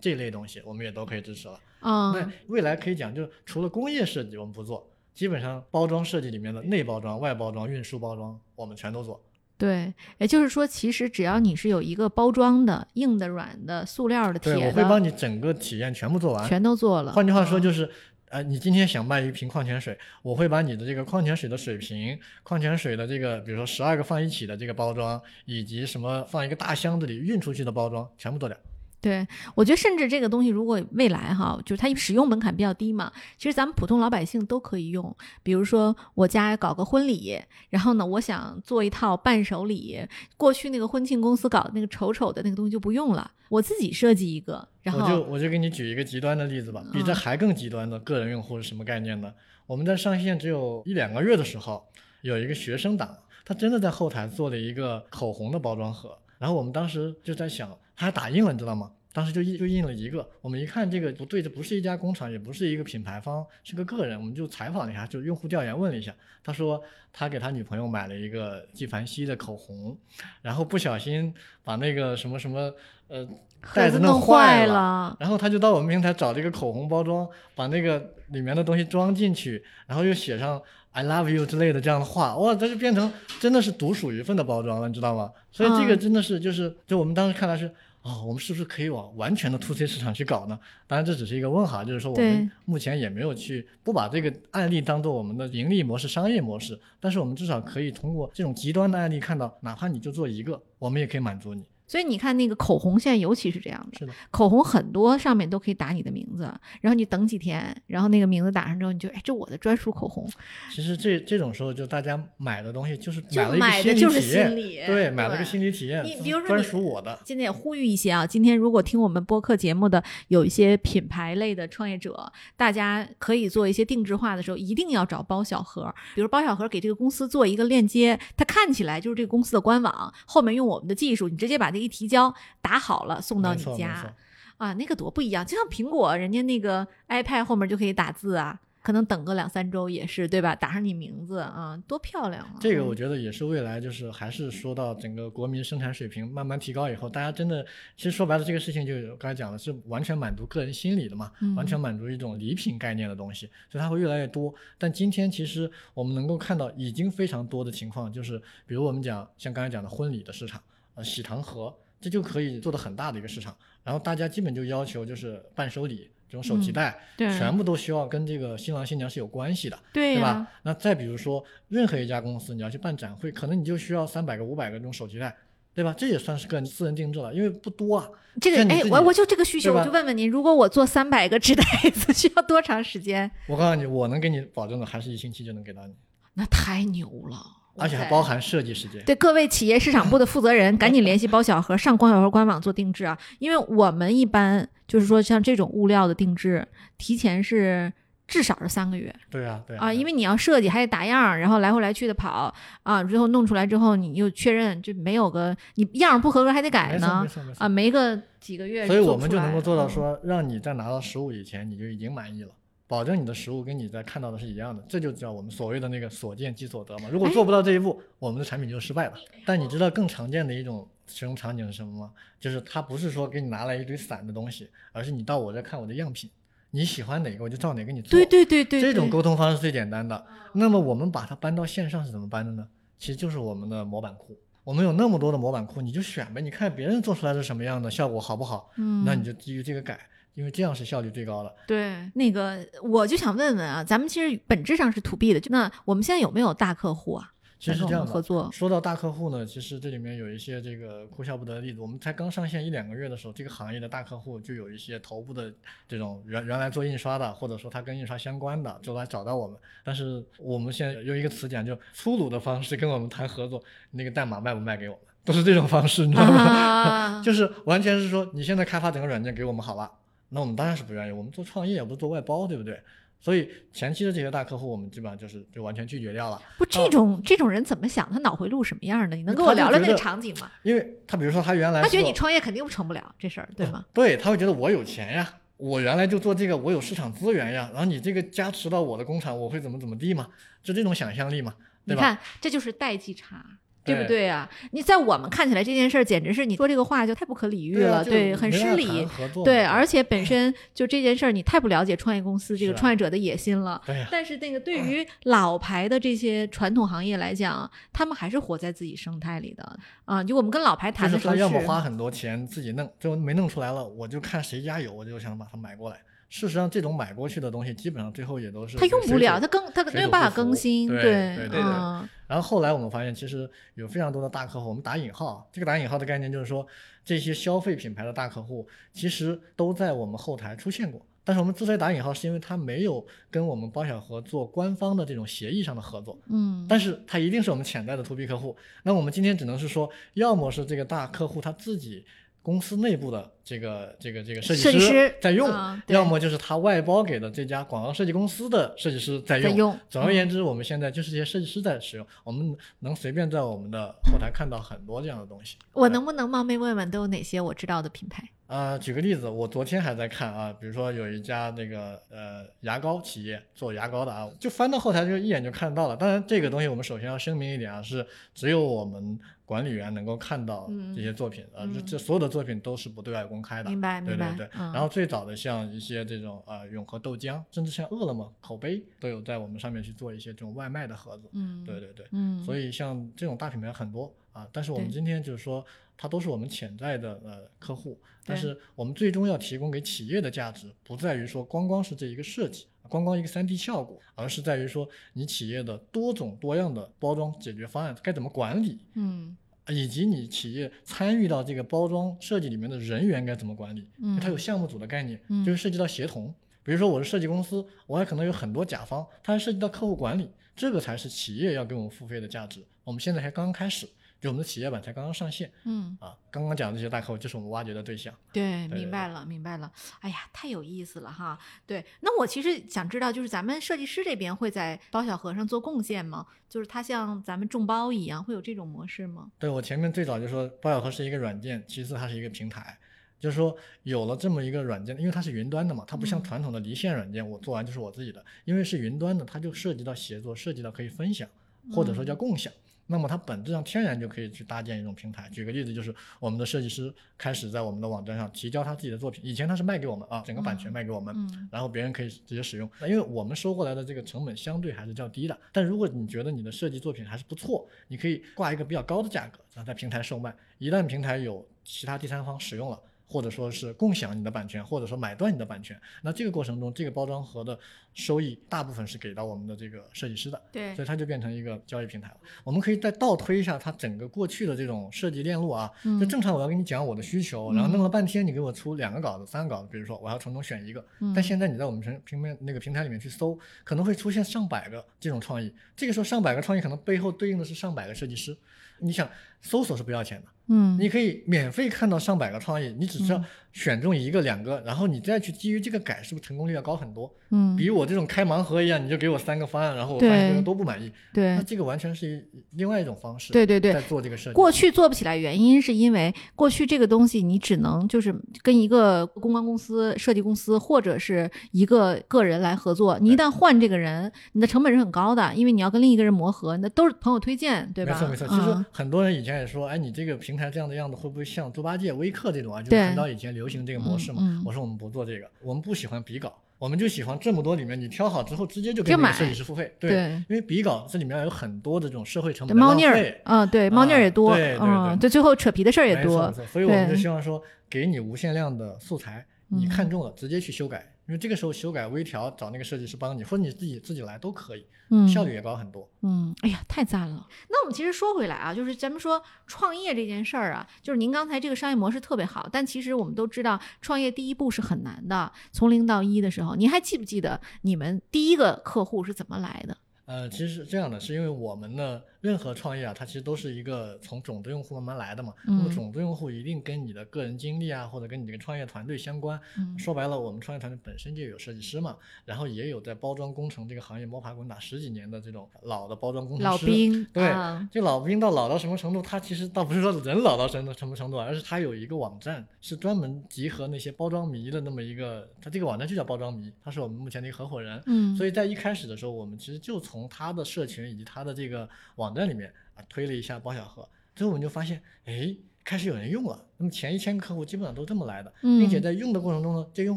[0.00, 1.58] 这类东西，我们也都可以支持了。
[1.80, 9.20] 那嗯，未来可以讲，就是除了工业设计我们不做，基本上包装设计里面的内包装、外包装、运输包装，我们全都做。
[9.56, 16.48] 对，也就是说，其实只要你是有一个包装的，硬的、软的、塑料的、对，铁我会帮，你整个体验全部做完。
[16.48, 17.10] 全都做了。
[17.10, 17.90] 换句话说，嗯就是，
[18.30, 28.56] 呃，你今天想卖一瓶矿泉水，我会把你的这个矿泉水的水瓶、矿泉水的这个，比如说十二个放一起的这个包装，以及什么放一个大箱子里运出去的包装，全部做掉。
[29.00, 35.16] 对，我觉得甚至这个东西，如果未来哈，就是它使用门槛比较低嘛，其实咱们普通老百姓都可以用。
[35.42, 37.40] 比如说我家搞个婚礼，
[37.70, 40.00] 然后呢，我想做一套伴手礼，
[40.36, 49.32] 过去那个婚庆公司搞的那个丑丑的那个东西就不用了，我自己设计一个，然后我就我就给你举一个极端的例子吧，比这嗯还更极端的个人用户是什么概念呢？
[49.66, 51.86] 我们在上线只有一两个月的时候，
[52.22, 57.76] 有一个学生党，他真的在后台做了一个口红的包装盒，然后我们当时就在想，他
[58.06, 58.92] 还打印了，你知道吗？
[59.12, 66.80] 当时就印就印了一个，我们一看这个不对，这不是一家工厂，也不是一个品牌方，是个个人，我们就采访了一下，就用户调研问了一下，他说
[67.12, 69.96] 他给他女朋友买了一个纪梵希的口红，
[70.42, 71.34] 然后不小心
[71.64, 72.72] 把那个什么什么
[73.08, 73.26] 呃
[73.74, 85.32] 袋子弄坏了，然后他就到我们平台找了一个口红包装，把那个里面的东西装进去，然后又写上 I love you 之类的这样的话，哇，这就变成真的是独属一份的包装了，你知道吗？
[85.50, 87.74] 所以这个嗯真的是就是，就我们当时看来是。
[88.08, 90.58] 哦，我们是不是可以往完全的 to C 市场去搞呢？
[90.86, 101.62] 当然，这只是一个问号，就是说我们目前也没有去不把这个案例当做我们的盈利模式、商业模式，但是我们至少可以通过这种极端的案例看到，哪怕你就做一个，我们也可以满足你。
[101.88, 106.42] 所以你看那个口红，现在尤其是这样的，是的，口红很多上面都可以打你的名字，
[106.82, 110.28] 然后你等几天，然后那个名字打上之后，你就哎，这我的专属口红，
[110.70, 125.92] 其实这这种时候，就大家买的东西就是就买了一个心理体验，对，买了个心理体验，你比如说专属我的，今天也呼吁一些啊，今天如果听我们播客节目的有一些品牌类的创业者，大家可以做一些定制化的时候，一定要找包小盒。
[126.14, 134.14] 比如包小盒给这个公司做一个链接，它看起来就是这个公司的官网，后面用我们的技术，你直接把这一提交，打好了送到你家。
[134.58, 135.46] 啊，那个多不一样！
[135.46, 140.52] 就像苹果，人家那个 iPad 后面就可以打字啊，可能等个两三周也是，对吧？
[140.52, 142.50] 打上你名字啊，多漂亮啊！
[142.54, 147.64] 嗯这个我觉得也是未来，就是还是说到整个国民生产水平慢慢提高以后，大家真的，
[147.96, 154.52] 其实说白了，这个事情就刚才讲的是完全满足个人心理的嘛，嗯完全满足一种礼品概念的东西，所以它会越来越多。
[154.76, 160.60] 但今天其实我们能够看到已经非常多的情况，就是比如我们讲像刚才讲的婚礼的市场，
[160.98, 163.56] 呃，喜糖盒，这就可以做的很大的一个市场。
[163.84, 169.78] 然后大家基本就要求就是伴手礼这种手提嗯袋，对全部都需要跟这个新郎新娘是有关系的。
[169.92, 170.48] 对呀、对吧？
[170.64, 175.36] 那再比如说，任何一家公司你要去办展会，可能你就需要三百个、五百个这种手提袋，
[175.72, 175.94] 对吧？
[175.96, 178.10] 这也算是个人私人定制了，因为不多啊。
[178.40, 181.62] 这个哎，我我就这个需求，我就问问您，如果我做三百个纸袋
[181.94, 183.30] 子， 需要多长时间？
[183.46, 185.94] 我告诉你，我能给你保证的，还是一星期就能给到你，
[186.34, 187.36] 那太牛了，
[187.78, 189.02] 而且还包含设计时间。
[189.04, 193.18] 对各位企业市场部的负责人， 赶紧联系包小盒，上光小盒官网做定制啊！
[193.38, 196.66] 因为我们一般就是说像这种物料的定制，
[196.96, 197.92] 提前是
[198.26, 212.50] 至少是三个月对啊，对啊，因为为你要设计还得打样儿，然后来回来去的跑啊，最后弄出来之后你又确认就没有个你样儿不合格还得改呢没错没错啊，没个几个月，所以我们就能够做到嗯说，让你在拿到实物以前，你就已经满意了。
[212.88, 217.08] 保证你的实物跟你在看到的是一样的，这就叫我们所谓的那个所见即所得嘛。
[217.12, 219.12] 如果做不到这一步，我们的产品就失败了。
[219.44, 222.12] 但你知道更常见的一种使用场景是什么吗？
[222.40, 226.30] 就是它不是说给你拿来一堆散的东西，而是你到我这看我的样品，
[226.70, 228.10] 你喜欢哪个我就照哪个你做。
[228.10, 230.24] 对对对对，对这种沟通方式最简单的。
[230.54, 232.66] 那么我们把它搬到线上是怎么搬的呢？
[232.98, 234.36] 其实就是我们的模板库。
[234.64, 239.98] 我们有那么多的模板库，你就选呗，你看别人做出来是什么样的，效果好不好，嗯，那你就基于这个改，
[240.38, 241.52] 因为这样是效率最高的。
[241.66, 247.32] 对，那个我就想问问啊，咱们其实本质上是 to B 的，就那我们现在有没有大客户啊？
[247.58, 251.80] 其实是这样合作，说到大客户呢，其实这里面有一些这个哭笑不得的例子。
[251.80, 255.52] 我们才刚上线一两个月的时候，这个行业的大客户就有一些头部的
[255.88, 259.58] 这种原原来做印刷的，或者说他跟印刷相关的，就来找到我们。
[259.82, 263.60] 但是我们现在用一个词讲，就粗鲁的方式跟我们谈合作，
[263.90, 266.40] 那个代码卖不卖给我们，都是这种方式，你知道吗？
[266.40, 269.90] 啊 就是完全是说你现在开发整个软件给我们好了。
[270.30, 272.80] 那我们当然是不愿意，我们做创业也不是做外包，对不对？
[273.20, 276.40] 所以前期的这些大客户，我们基本上就是就完全拒绝掉了。
[276.56, 278.08] 不，这种这种人怎么想？
[278.12, 279.16] 他脑回路什么样的？
[279.16, 280.48] 你能跟我聊聊那个场景吗？
[280.62, 283.84] 因为他比如说他原来他觉得你创业肯定成不了这事儿，对吗？
[283.92, 290.28] 对，他会觉得我有钱呀，我原来就做这个，我有市场资源呀，然后你这个加持到我的工厂，我会怎么怎么地嘛？
[290.62, 291.52] 就这种想象力嘛，
[291.84, 292.02] 对吧？
[292.02, 293.44] 你看，这就是代际差。
[293.84, 294.48] 对不对啊？
[294.72, 299.06] 你在我们看起来这件事儿简直是你说这个话就太不可理喻了，对，很失礼。
[299.44, 303.80] 对，而且本身就这件事儿你太不了解创业公司这个创业者的野心了。
[303.86, 304.04] 对。
[304.10, 310.22] 但是那个对于老牌的这些传统行业来讲，他们还是活在自己生态里的啊。
[310.22, 315.98] 就我们跟老牌谈的时候，他要么花很多钱自己弄，最后没弄出来了，我就看谁家有，我就想把它买过来。
[316.28, 320.86] 事实上，这种买过去的东西，基本上最后也都是他用不了，他更他没有办法更新。
[320.86, 321.02] 对
[321.36, 321.58] 对对。
[321.58, 326.66] 然后后来我们发现，其实有非常多的大客户，我们打引号，这个打引号的概念就是说，
[327.02, 331.00] 这些消费品牌的大客户其实都在我们后台出现过。
[331.24, 336.18] 但是我们之所以打引号，是因为他没有跟我们包小盒做官方的这种协议上的合作。
[336.28, 336.66] 嗯。
[336.68, 338.54] 但是他一定是我们潜在的 to B 客户。
[338.82, 342.04] 那我们今天只能是说，要么是这个大客户他自己。
[342.48, 345.50] 公司内部的这个这个这个设计师在用，
[345.88, 349.78] 要么就是他外包给的这家广告设计公司的设计师在用。
[349.90, 355.58] 总而言之，我们现在就是这些设计师在使用，我们能随便在我们的后台看到很多这样的东西。
[355.74, 358.26] 我能不能冒昧问问，都有哪些我知道的品牌？
[358.46, 365.94] 啊，举个例子，我昨天还在看啊，比如说有一家那个呃牙膏企业做牙膏的啊，就翻到后台就一眼就看到了。
[365.94, 373.70] 当然，这个东西我们首先要声明一点啊，是只有我们管理员能够看到这些作品啊，这这所有的作品都是不对外公开的。
[373.70, 374.34] 明白，明白。
[374.34, 374.50] 对对对。
[374.58, 381.30] 然后最早的像一些这种呃永和豆浆，甚至像饿了么口碑都有在我们上面去做一些这种外卖的盒子。
[381.32, 382.04] 嗯，对对对。
[382.10, 382.44] 嗯。
[382.44, 385.64] 所以像这种大品牌很多啊，但是我们今天就是说。
[386.00, 399.36] 它都是我们潜在的呃客户，但是我们最终要提供给企业的价值，不在于说光光是这一个设计，光光一个三 D 效果，而是在于说你企业的多种多样的包装解决方案该怎么管理，嗯，
[399.68, 405.44] 以及你企业参与到这个包装设计里面的人员该怎么管理，嗯，它有项目组的概念，嗯。
[405.44, 413.88] 就是涉及到协同，比如说我是设计公司，我还可能有很多甲方，它还涉及到客户管理，这个才是企业要给我们付费的价值，我们现在才刚刚开始。
[414.20, 418.12] 就我们的企业版才刚刚上线，嗯啊，刚刚讲的这些大客户就是我们挖掘的对象。
[418.32, 419.70] 对，明白了，明白了。
[420.00, 421.38] 哎呀，太有意思了哈。
[421.64, 426.26] 对，那我其实想知道，就是咱们设计师这边会在包小盒上做贡献吗？
[426.48, 429.30] 就是它像咱们众包一样，会有这种模式吗？
[429.38, 432.76] 对我前面最早就说，包小盒是一个软件，其次它是一个平台，
[433.20, 441.28] 就是说有了这么一个软件，因为它是云端的嘛，它不像传统的离线软件，我做完就是我自己的，因为是云端的，它就涉及到协作，涉及到可以分享，
[441.72, 442.52] 或者说叫共享。
[442.88, 445.28] 那么它本质上天然就可以去搭建一种平台。
[445.28, 452.68] 举个例子，就是我们的设计师开始在我们的网站上提交他自己的作品，以前他是卖给我们啊，整个版权卖给我们，然后别人可以直接使用。
[452.80, 455.38] 那因为我们收过来的这个成本相对还是较低的。
[455.52, 460.34] 但如果你觉得你的设计作品还是不错，你可以挂一个比较高的价格，然后在平台售卖。
[460.58, 462.80] 一旦平台有其他第三方使用了。
[463.08, 467.58] 或者说是共享你的版权，或者说买断你的版权，那这个过程中，这个包装盒的
[467.94, 472.16] 收益大部分是给到我们的这个设计师的，对，所以它就变成一个交易平台了。
[472.44, 480.84] 我们可以再倒推一下它整个过去的这种设计链路啊，就正常我要跟你讲我的需求，然后弄了半天，你给我出两个稿子、三个稿子，比如说我要从中选一个，
[481.14, 488.36] 但现在你在我们平平面那个平台里面去搜，可能会出现上百个这种创意，这个时候上百个创意可能背后对应的是上百个设计师，
[488.80, 489.08] 你想
[489.40, 490.28] 搜索是不要钱的。
[490.48, 493.22] 嗯，你可以免费看到上百个创意，你只需要
[493.58, 497.12] 选中一个两个，然后你再去基于这个改，是不是成功率要高很多？
[497.30, 500.90] 嗯，比我这种开盲盒一样，你就给我三个方案，然后我发现这个都不满意。
[501.12, 503.32] 对，那这个完全是一另外一种方式。
[503.32, 504.34] 对对对，在做这个设计。
[504.34, 512.96] 过去做不起来，原因是因为过去这个东西你只能就是跟一个公关公司、设计公司或者是一个个人来合作。
[513.00, 517.92] 你一旦换这个人，你的成本是很高的，因为你要跟另一个人磨合，那都是朋友推荐，对吧？
[517.92, 518.28] 没错没错。
[518.28, 522.62] 其实很多人以前也说，哎，你这个平台这样的样子会不会像猪八戒、微客这种啊？
[522.62, 524.42] 就是很早以前流行这个模式嘛。
[524.44, 529.72] 我说我们不做这个，我们不喜欢比稿，我们就喜欢这么多里面你挑好之后直接就给设计师付费。
[529.78, 536.32] 对，因为比稿这里面有很多的这种社会成本猫腻儿啊，对，猫腻儿也多，对对对，就，最后扯皮的事儿也多。
[536.52, 540.94] 所以我们就希望说，给你无限量的素材，你看中了直接去修改。
[541.08, 545.88] 因为这个时候修改微调，找那个设计师帮你，或者你自己自己来都可以，嗯，效率也高很多。
[546.02, 547.26] 嗯，哎呀，太赞了。
[547.48, 559.78] 那我们其实说回来啊，就是咱们说创业这件事儿啊，就是您刚才这个商业模式特别好，但其实我们都知道，创业第一步是很难的，从零到一的时候，您还记不记得你们第一个客户是怎么来的？
[560.04, 565.32] 呃，其实是这样的，是因为我们呢，任何创业啊，它其实都是一个从种子用户慢慢来的嘛。
[565.44, 569.38] 那么嗯种子用户一定跟你的个人经历啊，或者跟你这个创业团队相关。
[569.56, 576.66] 嗯说白了，我们创业团队本身就有设计师嘛，然后也有在包装工程这个行业摸爬滚打十几年的这种老的包装工程师。
[576.66, 579.00] 老兵对啊这老兵到老到什么程度？
[579.00, 587.80] 他其实倒不是说人老到什么什么程度，而是他有一个网站，是专门集合那些包装迷的那么一个，他这个网站就叫包装迷，他是我们目前的一个合伙人。
[587.86, 595.34] 嗯，所以在一开始的时候，我们其实就从他的社群以及他的这个网站里面啊推了一下包小盒，最后我们就发现，哎，
[595.64, 596.44] 开始有人用了。
[596.56, 599.96] 那么前一千个客户基本上都这么来的，并且嗯在用的过程中呢，这用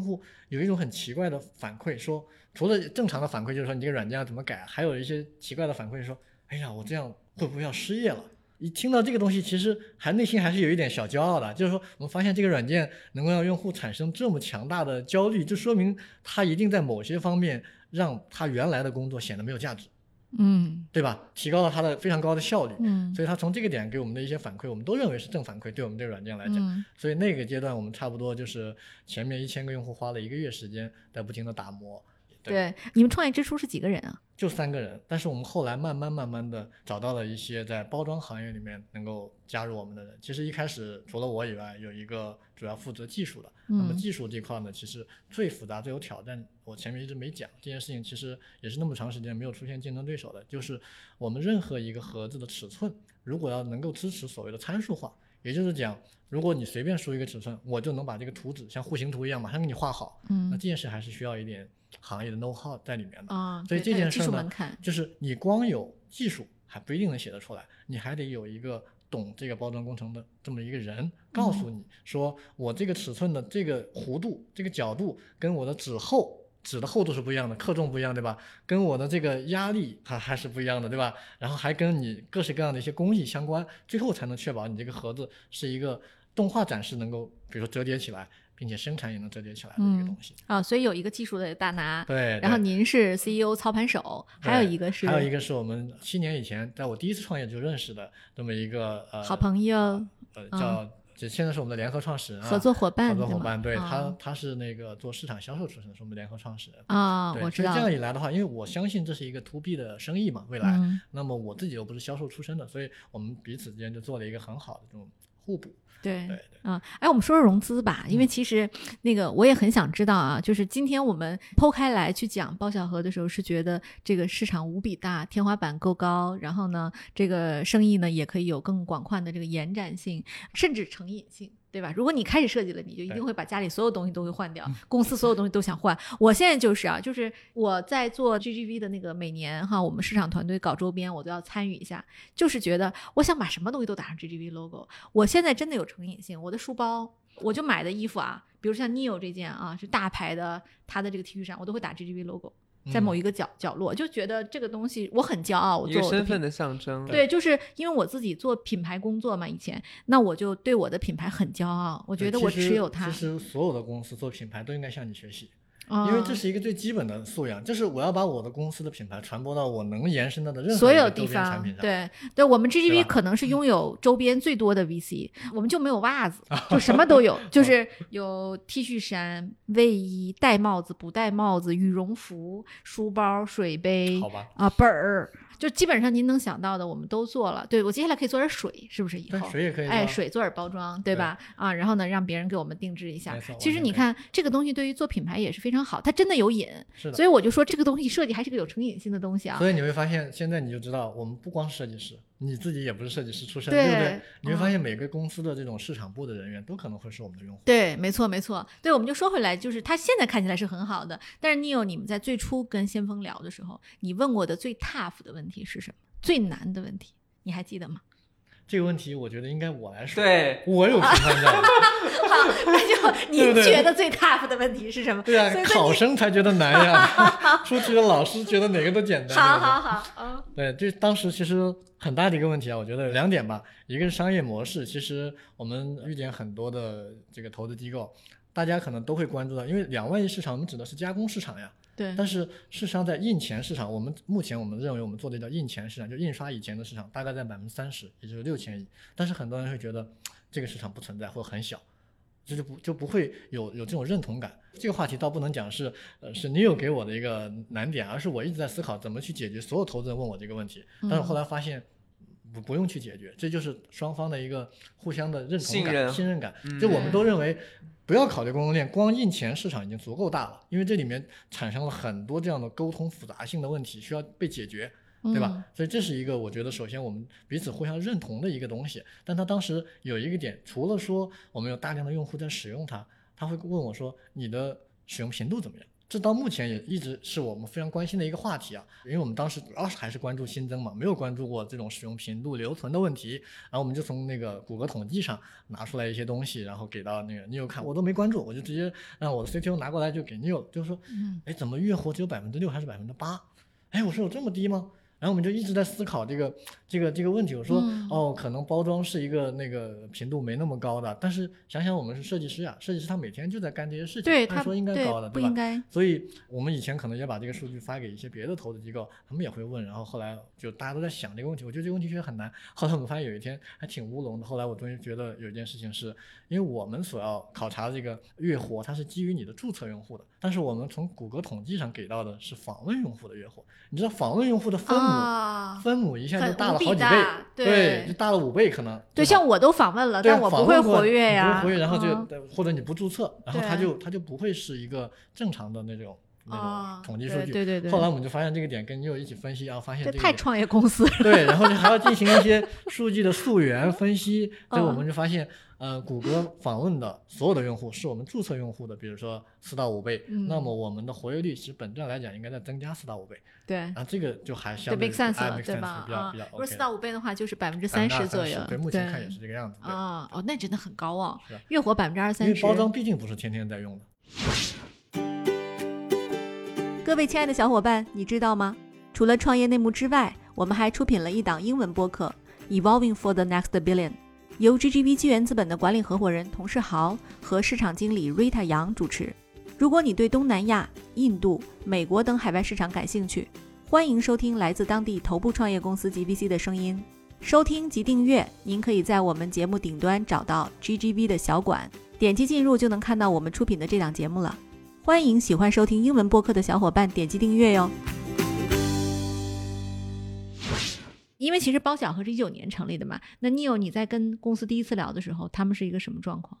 [0.00, 6.16] 户有一种很奇怪的反馈，说除了正常的反馈，就是说你这个软件要怎么改，还有一些奇怪的反馈说，
[6.48, 8.24] 哎呀，我这样会不会要失业了？
[8.58, 17.60] 一听到这个东西，其实还内心还是有一点小骄傲的，就是说我们发现这个软件能够让用户产生这么强大的焦虑，就说明它一定在某些方面
[17.90, 19.88] 让他原来的工作显得没有价值，
[20.38, 21.20] 嗯对吧？
[21.34, 22.74] 提高了它的非常高的效率。
[22.80, 26.56] 嗯所以它从这个点给我们的一些反馈，我们都认为是正反馈，对我们这个软件来讲。
[26.56, 28.74] 嗯所以那个阶段，我们差不多就是
[29.06, 32.02] 前面一千个用户花了一个月时间在不停的打磨。
[32.42, 34.20] 对，你们创业之初是几个人啊？
[34.42, 40.18] 就三个人，但是我们后来慢慢慢慢的找到了一些在包装行业里面能够加入我们的人。
[40.20, 43.52] 其实一开始除了我以外，有一个主要负责技术的。
[43.68, 47.48] 那么嗯技术这块呢，其实最复杂、最有挑战，我前面一直没讲。
[47.60, 50.80] 这件事情其实也是那么长时间没有出现竞争对手的，就是
[51.18, 55.14] 我们任何一个盒子的尺寸，如果要能够支持所谓的参数化，
[55.44, 55.96] 也就是讲，
[56.28, 61.68] 如果你随便输一个尺寸，我就能把这个图纸像户型图一样马上给你画好，那嗯这件事还是需要一点
[62.00, 63.34] 行业的 know how 在里面的。
[63.34, 76.38] 啊，所以这件事呢就是你光有技术还不一定能写得出来，你还得有一个懂这个包装工程的这么一个人，告诉你说我这个尺寸的这个弧度、这个角度跟我的纸厚。
[76.64, 78.38] 纸的厚度是不一样的，克重不一样，对吧？
[78.64, 81.12] 跟我的这个压力还还是不一样的，对吧？
[81.40, 86.00] 然后还跟你各式各样的一些工艺相关，最后才能确保你这个盒子是一个
[86.36, 88.28] 动画展示能够，比如说折叠起来，
[88.62, 90.34] 并且生产也能折叠起来的一个嗯东西。
[90.46, 99.76] 啊，所以有一个技术的大拿，对，然后您是 CEO 操盘手，还有一个是还有一个是我们七年以前在我第一次创业就认识的这么一个呃好朋友、
[100.34, 106.84] 呃叫，就现在是我们的联合创始人啊，合作伙伴，合作伙伴，对啊他他是那个做市场销售出身的，是我们联合创始人。
[106.86, 115.10] 啊，我知道这，样一来的话，因为我相信这是一个 to B 的生意嘛，未来，嗯那么我自己又不是销售出身的，所以我们彼此之间就做了一个很好的这种
[115.40, 115.74] 互补。
[116.02, 116.28] 对
[116.62, 118.68] 啊，哎，我们说说融资吧，因为嗯其实
[119.02, 130.22] 那个我也很想知道啊，就是今天我们剖开来去讲包小盒的时候，是觉得这个市场无比大，天花板够高，然后呢，这个生意呢也可以有更广泛的这个延展性，
[130.54, 131.50] 甚至成瘾性。
[131.72, 131.92] 对吧？
[131.96, 135.96] 如果你开始设计了，你就一定会把家里所有东西都会换掉，公司所有东西都想换。
[136.20, 142.04] 我现在就是啊，就是我在做 GGV 的那个每年哈，我们市场团队搞周边，我都要参与一下，
[142.34, 144.86] 就是觉得我想把什么东西都打上 GGV logo。
[145.12, 152.52] 我现在真的有成瘾性，我的书包，我就买的衣服啊，比如像 Neo 这件啊，是大牌的，它的这个 T 恤衫，我都会打 GGV logo，
[152.90, 157.06] 在某一一个角角落，就觉得这个东西我很骄傲，我做身份的象征。
[157.06, 165.48] 对，就是因为我自己做品牌工作嘛，以前，那我就对我的品牌很骄傲，我觉得我持有它其，实所有的公司做品牌都应该向你学习。
[165.90, 171.62] 因因为这是一个最基本的素养，就是我要把我的公司的品牌传播到我能延伸到的任何所有地方。
[171.80, 185.30] 对对，我们 GGV 可能是拥有周边最多的 VC，我们就没有袜子， 就什么都有， 就是有 T 恤衫、卫衣、戴帽子、不戴帽子、羽绒服、书包、水杯好吧，啊本儿，
[185.62, 187.64] 就基本上您能想到的我们都做了。
[187.70, 189.48] 对我接下来可以做点水，是不是以对后？
[189.48, 189.86] 水也可以。
[189.86, 191.38] 哎，水做点包装，对吧？
[191.54, 193.38] 啊，然后呢，让别人给我们定制一下。
[193.60, 196.66] 其实你看这个东西对于做品牌也是非常好，它真的有瘾。
[196.94, 197.24] 是的所。
[197.24, 199.56] 以我就说这个东西设计还是个有成瘾性的东西啊。
[199.56, 204.20] 所以你会发现，现在你就知道，我们不光是设计师，你自己也不是设计师出身，对不对？
[204.40, 207.62] 你会发嗯现每个公司的这种市场部的人员都可能会是我们的用户。
[207.64, 208.66] 对，没错，没错。
[208.82, 215.96] 对，我们就说回来，就是它现在看起来是很好的，但是 Neo，你们在最初跟先锋聊的时候，你问过的最 tough 的问题是什么？
[216.20, 217.14] 最难的问题，
[217.44, 218.00] 你还记得吗？
[218.66, 221.68] 这个问题，我觉得应该我来说。，对，我有评判价值。
[222.28, 225.22] 好，那就对您觉得最 tough 的问题是什么？
[225.22, 227.30] 对啊，考生才觉得难呀，
[227.66, 229.36] 出题的老师觉得哪个都简单。
[229.36, 238.10] 好好好，嗯对，这当时其实很大的一个问题啊，我觉得两点吧，一个是商业模式，其实我们遇见很多的这个投资机构，
[238.54, 250.10] 大家可能都会关注到，因为两万亿市场我们指的是加工市场呀，对，但是事实上在印钱市场，我们目前我们认为我们做的叫印钱市场，就印刷以前的市场，大概在百分之三十，也就是六千亿，但是很多人会觉得
[250.50, 251.80] 这个市场不存在或很小。
[252.44, 254.52] 这就不就不会有有这种认同感。
[254.74, 260.84] 这个话题倒不能讲是呃是你有给我的一个难点，而是我一直在思考怎么去解决所有投资人问我这个问题。
[261.02, 261.80] 但是后来发现
[262.52, 266.52] 不不用去解决，这就是双方的一个互相的认同感、信任信任感。
[266.64, 267.56] 嗯就我们都认为，
[268.12, 274.92] 不要考虑供应链，光印钱市场已经足够大了，因为这里面产生了很多这样的沟通复杂性的问题需要被解决。
[275.22, 275.50] 对吧？
[275.54, 279.02] 嗯所以这是一个我觉得首先我们彼此互相认同的一个东西。
[279.24, 285.86] 但他当时有一个点，除了说我们有大量的用户在使用它，他会问我说你的使用频度怎么样？
[286.12, 293.40] 这到目前也一直是我们非常关心的一个话题啊，因为我们当时主要是还是关注新增嘛，没有关注过这种使用频度、留存的问题。
[293.70, 303.42] 然后我们就从那个谷歌统计上拿出来一些东西，然后给到那个 Neil 看，我都没关注，我就直接让我的 CTO 拿过来就给 Neil，就是说，嗯哎，怎么月活只有百分之六还是百分之八？
[303.88, 304.90] 哎，我说有这么低吗？
[305.22, 306.52] 然后我们就一直在思考这个
[306.88, 307.54] 这个这个问题。
[307.54, 315.54] 我说，嗯哦，可能包装是一个那个频度没那么高的，但是想想我们是设计师啊，设计师他每天就在干这些事情，对他按说应该高的，对吧不应？
[315.54, 322.52] 该，所以我们以前可能也把这个数据发给一些别的投资机构，他们也会问，然后后来就大家都在想这个问题，我觉得这个问题确实很难。
[322.74, 326.08] 后来我们发现有一天还挺乌龙的，后来我终于觉得有一件事情是，
[326.48, 333.64] 因为我们所要考察的这个月活，它是基于你的注册用户的，但是我们从谷歌统计上给到的是访问用户的月活。
[333.90, 339.00] 你知道访问用户的分母，啊分母一下就大了好几倍大，对就大了五倍可能。
[339.14, 346.16] 对，像我都访问了，但我不会活跃呀，你不会活跃，然后就、嗯或者你不注册，然后它就它就不会是一个正常的那种
[346.46, 347.52] 那啊种统计数据。
[347.52, 355.46] 对对对对，后来我们就发现这个点，跟你有一起分析，然后发现这太创业公司了，对，然后就还要 进行一些数据的溯源分析， 所以我嗯们就发现，
[355.82, 366.04] 呃，谷歌访问的所有的用户是我们注册用户的，比如说四到五倍，嗯那么我们的活跃率其实本质上来讲应该在增加四到五倍，对啊这个就还对相对，make sense 对吧？
[366.06, 369.76] 比较比较啊如果四到五倍的话，就是百分之三十左右，对，目前看也是这个样子。
[369.80, 371.36] 啊，哦，那真的很高哦
[371.70, 372.54] 月活百分之二因三十。
[372.54, 374.04] 为包装毕竟不是天天在用的。
[377.04, 378.76] 各位亲爱的小伙伴，你知道吗？
[379.12, 382.32] 除了创业内幕之外，我们还出品了一档英文播客
[382.80, 384.10] 《Evolving for the Next Billion》，
[384.58, 389.34] 由 GGV 纪元资本的管理合伙人童世豪和市场经理 Rita 杨主持。
[389.78, 393.48] 如果你对东南亚、印度、美国等海外市场感兴趣，
[393.88, 397.02] 欢迎收听来自当地头部创业公司 GVC 的声音。
[397.40, 404.56] 收听及订阅，您可以在我们节目顶端找到 GGV 的小馆，点击进入就能看到我们出品的这档节目了。
[405.02, 407.90] 欢迎喜欢收听英文播客的小伙伴点击订阅哟。
[411.42, 416.56] 因为其实包小盒是一九年成立的嘛，那 Neil 你在跟公司第一次聊的时候，他们是一个什么状况？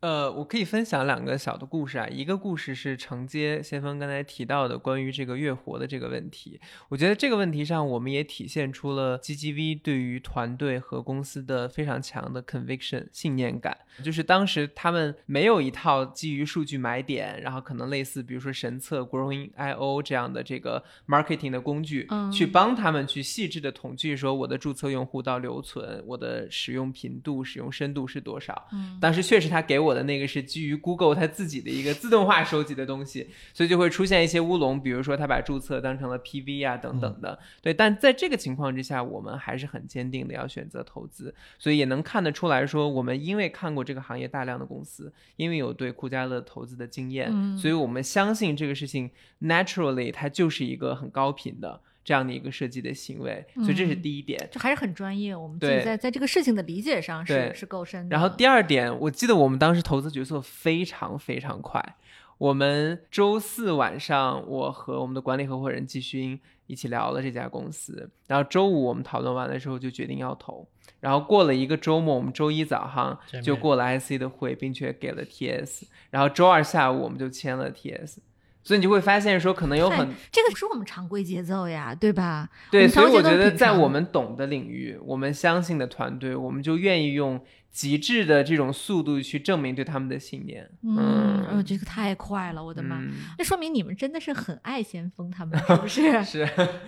[0.00, 2.06] 呃，我可以分享两个小的故事啊。
[2.08, 6.60] 一个故事是承接先锋刚才提到的关于这个月活的这个问题。
[6.90, 13.76] 我觉得这个问题上，我们也体现出了 GGV 对于团队和公司的非常强的 conviction 信念感。
[14.02, 28.68] 就是当时他们没有一套基于数据买点，然后可能类似比如说神策、Growing IO 这样的这个 marketing 的工具，嗯去帮他们去细致的统计说我的注册用户到留存，我的使用频度、使用深度是多少。
[28.72, 37.38] 嗯当时确实他给我的那个是基于 Google 它自己的一个自动化收集的东西，所以就会出现一些乌龙，比如说他把注册当成了 PV 啊等等的。
[37.60, 49.10] 对，但在这个情况之下，我们还是很坚定的要选择投资，所以也能看得出来说，我们因为看过这个行业大量的公司，因为有对酷家乐投资的经验，嗯所以我们相信这个事情
[49.42, 51.80] naturally 它就是一个很高频的。
[52.04, 54.48] 这样的一个设计的行为，所以这是嗯第一点。
[54.52, 58.14] 这还是很专业，我们自己在在这个事情的理解上是是够深的。
[58.14, 61.96] 然后第二点，我记得我们当时投资决策非常非常快。
[62.36, 70.66] 我们周四晚上，我和我们的管理合伙人季勋一起聊了这家公司，然后周五我们讨论完了之后就决定要投，
[70.98, 78.16] 然后过了一个周末，我们周一早上就过了 IC 的会，并且给了 TS，然后周二下午我们就签了 TS，
[78.64, 79.98] 所以你就会发现说可能有很
[80.32, 82.48] 这个不是我们常规节奏呀，对吧？
[82.70, 87.40] 对，所以我觉得在我们懂的领域，我们相信的团队，我们就愿意用
[87.74, 90.70] 极致的这种速度去证明对他们的信念。
[90.84, 93.00] 嗯，呃，这个太快了，我的妈！
[93.00, 96.22] 嗯那说明你们真的是很爱先锋他们， 是不是？
[96.24, 96.42] 是，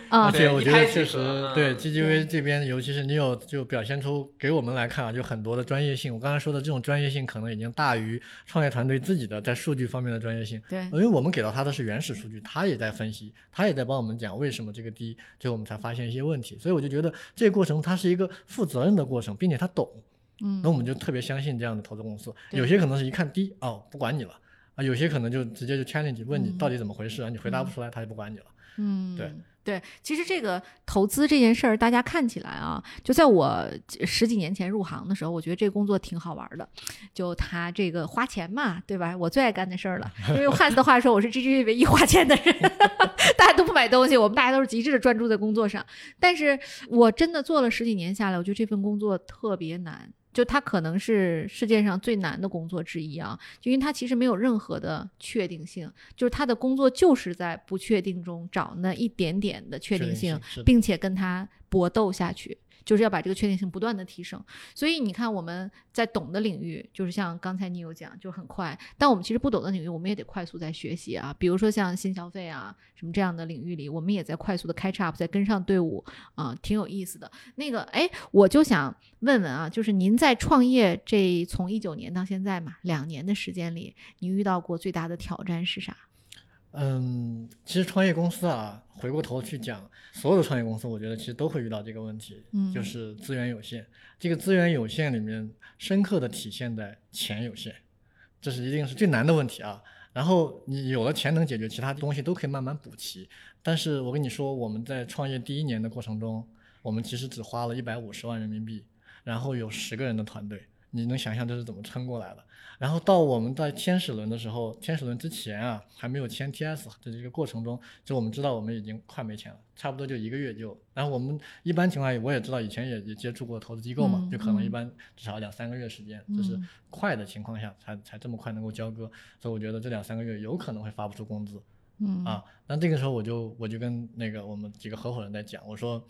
[0.08, 1.18] 啊而，且我觉得确实
[1.56, 6.14] 对 GGV 这边，尤其是你有就表现出给我们来看啊，就很多的专业性。
[6.14, 10.62] 我刚才说的这种专业性，可能已经大于创业团队自己的在数据方面的专业性。
[10.68, 16.56] 对，因为我们给到他的是原始数据，他也在分析，他也在帮我们讲为什么这个低，最后我们才发现一些问题。
[16.60, 19.90] 所以我就觉得这个过程它是一个负责任的过程，并且他懂。
[20.42, 22.34] 嗯那我们就特别相信这样的投资公司。
[22.50, 24.32] 有些可能是一看低哦，不管你了
[24.74, 28.44] 啊；有些可能就直接就 challenge 问你嗯到底怎么回事啊，你回答不出来，他就不管你了。
[28.78, 29.32] 嗯，对
[29.64, 33.66] 对，其实这个投资这件事儿，大家看起来啊，就在我
[34.04, 36.68] 十几年前入行的时候，我觉得这个工作挺好玩的。
[37.14, 39.16] 就他这个花钱嘛，对吧？
[39.16, 40.12] 我最爱干的事儿了。
[40.28, 42.54] 因为用汉斯的话说，我是 GGV 唯一花钱的人。
[43.38, 45.84] 大家都不买东西，我们大家都是极致的专注在工作上。
[46.20, 46.56] 但是
[46.90, 50.12] 我真的做了十几年下来，我觉得这份工作特别难。
[50.36, 62.58] 就它可能是世界上最难的工作之一啊，就因为它其实没有任何的确定性，就是他的工作就是在不确定中找那一点点的确定性，并且跟他搏斗下去。
[62.86, 64.42] 就是要把这个确定性不断的提升，
[64.74, 71.34] 所以你看我们在懂的领域，就是像刚才你有讲，就很快；但我们其实不懂的领域，我们也得快速在学习啊。
[71.36, 76.04] 比如说像新消费啊什么这样的领域里，我们也在快速的开 up，在跟上队伍
[76.36, 77.28] 啊，挺有意思的。
[77.56, 85.96] 那个，哎，我就想问问啊，就是您在创业这从一九年到现在嘛，两年的时间里，你遇到过最大的挑战是啥？
[86.78, 93.86] 嗯，其实创业公司啊，回过头去讲，所有的创业公司，我觉得其实都会遇到这个问题，嗯，就是资源有限。
[94.18, 97.74] 这个资源有限里面，深刻的体现在钱有限，
[98.42, 99.82] 这是一定是最难的问题啊。
[100.12, 103.28] 然后你有了钱能解决，其他东西都可以慢慢补齐。
[103.62, 106.46] 但是我跟你说，我们在创业第一年的过程中，
[106.82, 108.84] 我们其实只花了一百五十万人民币，
[109.24, 110.62] 然后有十个人的团队。
[110.96, 112.42] 你能想象这是怎么撑过来的？
[112.78, 120.78] 然后到我们在天使轮的时候，天使轮之前啊，还没有签 TS 的这个过程中，就我们知道我们已经快没钱了，差不多就一个月就。
[120.92, 126.60] 然后我们一般情况下，我也知道以前也也接触过投资机构嘛，就可能一般至少两三个月时间，就是
[126.90, 129.10] 快的情况下才才这么快能够交割。
[129.40, 131.62] 所以我觉得这两三个月有可能会发不出工资。
[131.98, 136.06] 嗯啊，那这个时候我就我就跟那个我们几个合伙人在讲，我说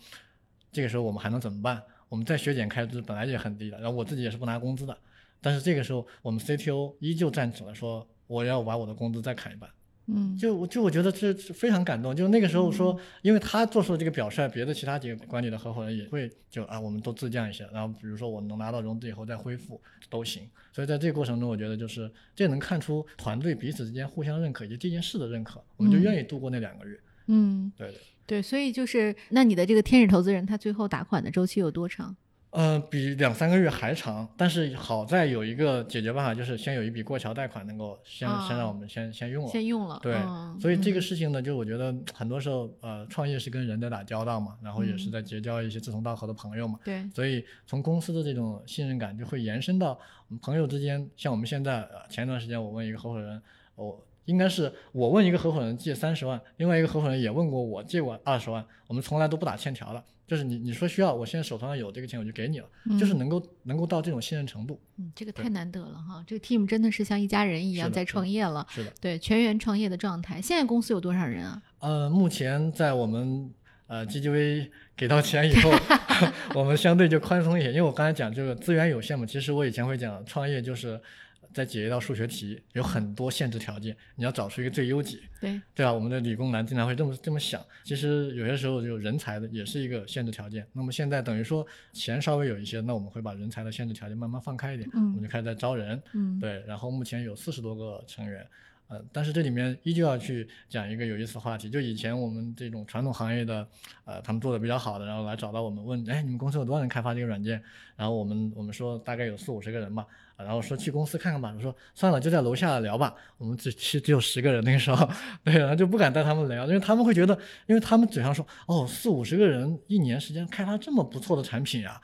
[0.69, 1.81] 这个时候我们还能怎么办？
[2.09, 4.97] 我们在削减开支本来也很低的，然后我自己也是不拿工资的，
[5.41, 9.69] 但是这个时候我们 CTO 依旧站起来说我要把我的工资再砍一半，
[10.07, 27.99] 嗯，就我就我觉得这非常感动，就那个时候说，因为他做出了这个表率，别的其他几个管理的合伙人也会就啊，我们都自降一些，然后比如说我能拿到融资以后再恢复都行，所以在这个过程中，我觉得就是这能看出团队彼此之间互相认可以及这件事的认可，我们就愿意度过那两个月，嗯，对对。
[28.27, 32.15] 对，所以就是那你的这个天使投资人，他最后打款的周期有多长？
[32.51, 39.99] 呃，比两三个月还长，但是好在有一个解决办法，就是先有一笔过桥贷款能够先先让我们先先用了，先用了。
[40.01, 40.15] 对，
[40.59, 46.79] 所以这个事情呢，就我觉得很多时候，呃，创业是跟人在打交道嘛，然后也是在结交一些志同道合的朋友嘛。
[46.83, 49.91] 对，所以从公司的这种信任感就会延伸到
[50.27, 53.41] 我们朋友之间，像我们现在，前一段时间我问一个合伙人，
[53.75, 54.03] 我。
[54.27, 62.65] 应该是我问一个合伙人借三十万，另外一个合伙人也问过我借过二十万，我们从来都不打欠条的，就是你你说需要，我现在手头上有这个钱，我就给你了，
[62.99, 64.77] 就是能够能够到这种信任程度。
[64.97, 68.67] 嗯，这个太难得了哈，这个 team 真的是像一家人一样在创业了。
[68.69, 70.41] 是的，对，全员创业的状态。
[70.41, 71.61] 现在公司有多少人啊？
[71.79, 73.49] 呃，目前在我们
[73.87, 75.71] 呃 GGV 给到钱以后，
[76.53, 80.99] 我们相对就宽松一些，因为我刚才讲这个资源有限嘛，其实我以前会讲创业就是。
[81.53, 85.19] 再解一道数学题，有很多限制条件，你要找出一个最优解。
[85.39, 87.63] 对对啊，我们的理工男经常会这么这么想。
[87.83, 90.65] 其实有些时候就人才的也是一个限制条件。
[90.73, 96.01] 那么现在等于说钱稍微有一些，那我们会把人才的限制条件慢慢放开一点，嗯，我们就开始在招人。
[96.13, 98.45] 嗯，对，然后目前有四十多个成员。
[98.89, 103.67] 呃，但是这里面依旧要去讲一个有意思的话题，就以前我们这种传统行业的，
[104.05, 107.61] 呃，他们做的比较好的，然后来找到我们问，哎，你们公司有多少人开发这个软件？
[107.97, 110.07] 然后我们我们说大概有四五十个人吧，
[110.37, 111.53] 然后说去公司看看吧。
[111.55, 113.13] 我说算了，就在楼下聊吧。
[113.37, 115.09] 我们只其实只有十个人那个时候，
[115.43, 122.01] 对，然后就不敢带他们聊，因为他们会觉得，因为他们嘴上说，哦，四五十个人一年时间开发这么不错的产品啊，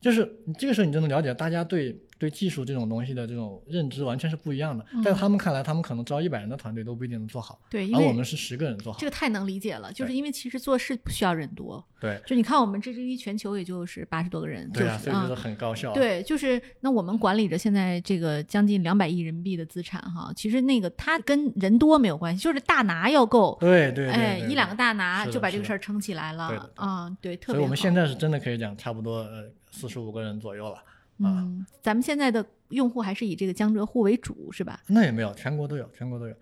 [0.00, 1.96] 就是你这个时候你就能了解大家对。
[2.18, 8.98] 对技术这种东西的这种认知完全是不一样的，在他们看来，他们可能招一百人的团队都不一定能做好，对，而我们是十个人做好。
[8.98, 15.92] 这个太能理解了，就是因为其实做事不需要人多，对，就你看我们 GGV 全球也就是八十多个人，对啊，所以就是很高效。
[15.92, 27.56] 对，就是那我们管理着现在这个将近两百亿人民币的资产哈，其实那个它跟人多没有关系，就是大拿要够，对对，哎，一两个大拿就把这个事儿撑起来了，啊，对，特别。
[27.56, 30.78] 所以我们现在是真的可以讲，差不多呃四十五个人左右了。
[31.18, 34.82] 嗯，咱们现在的用户还是以这个江浙沪为主，是吧？
[34.88, 36.34] 那也没有，全国都有，全国都有。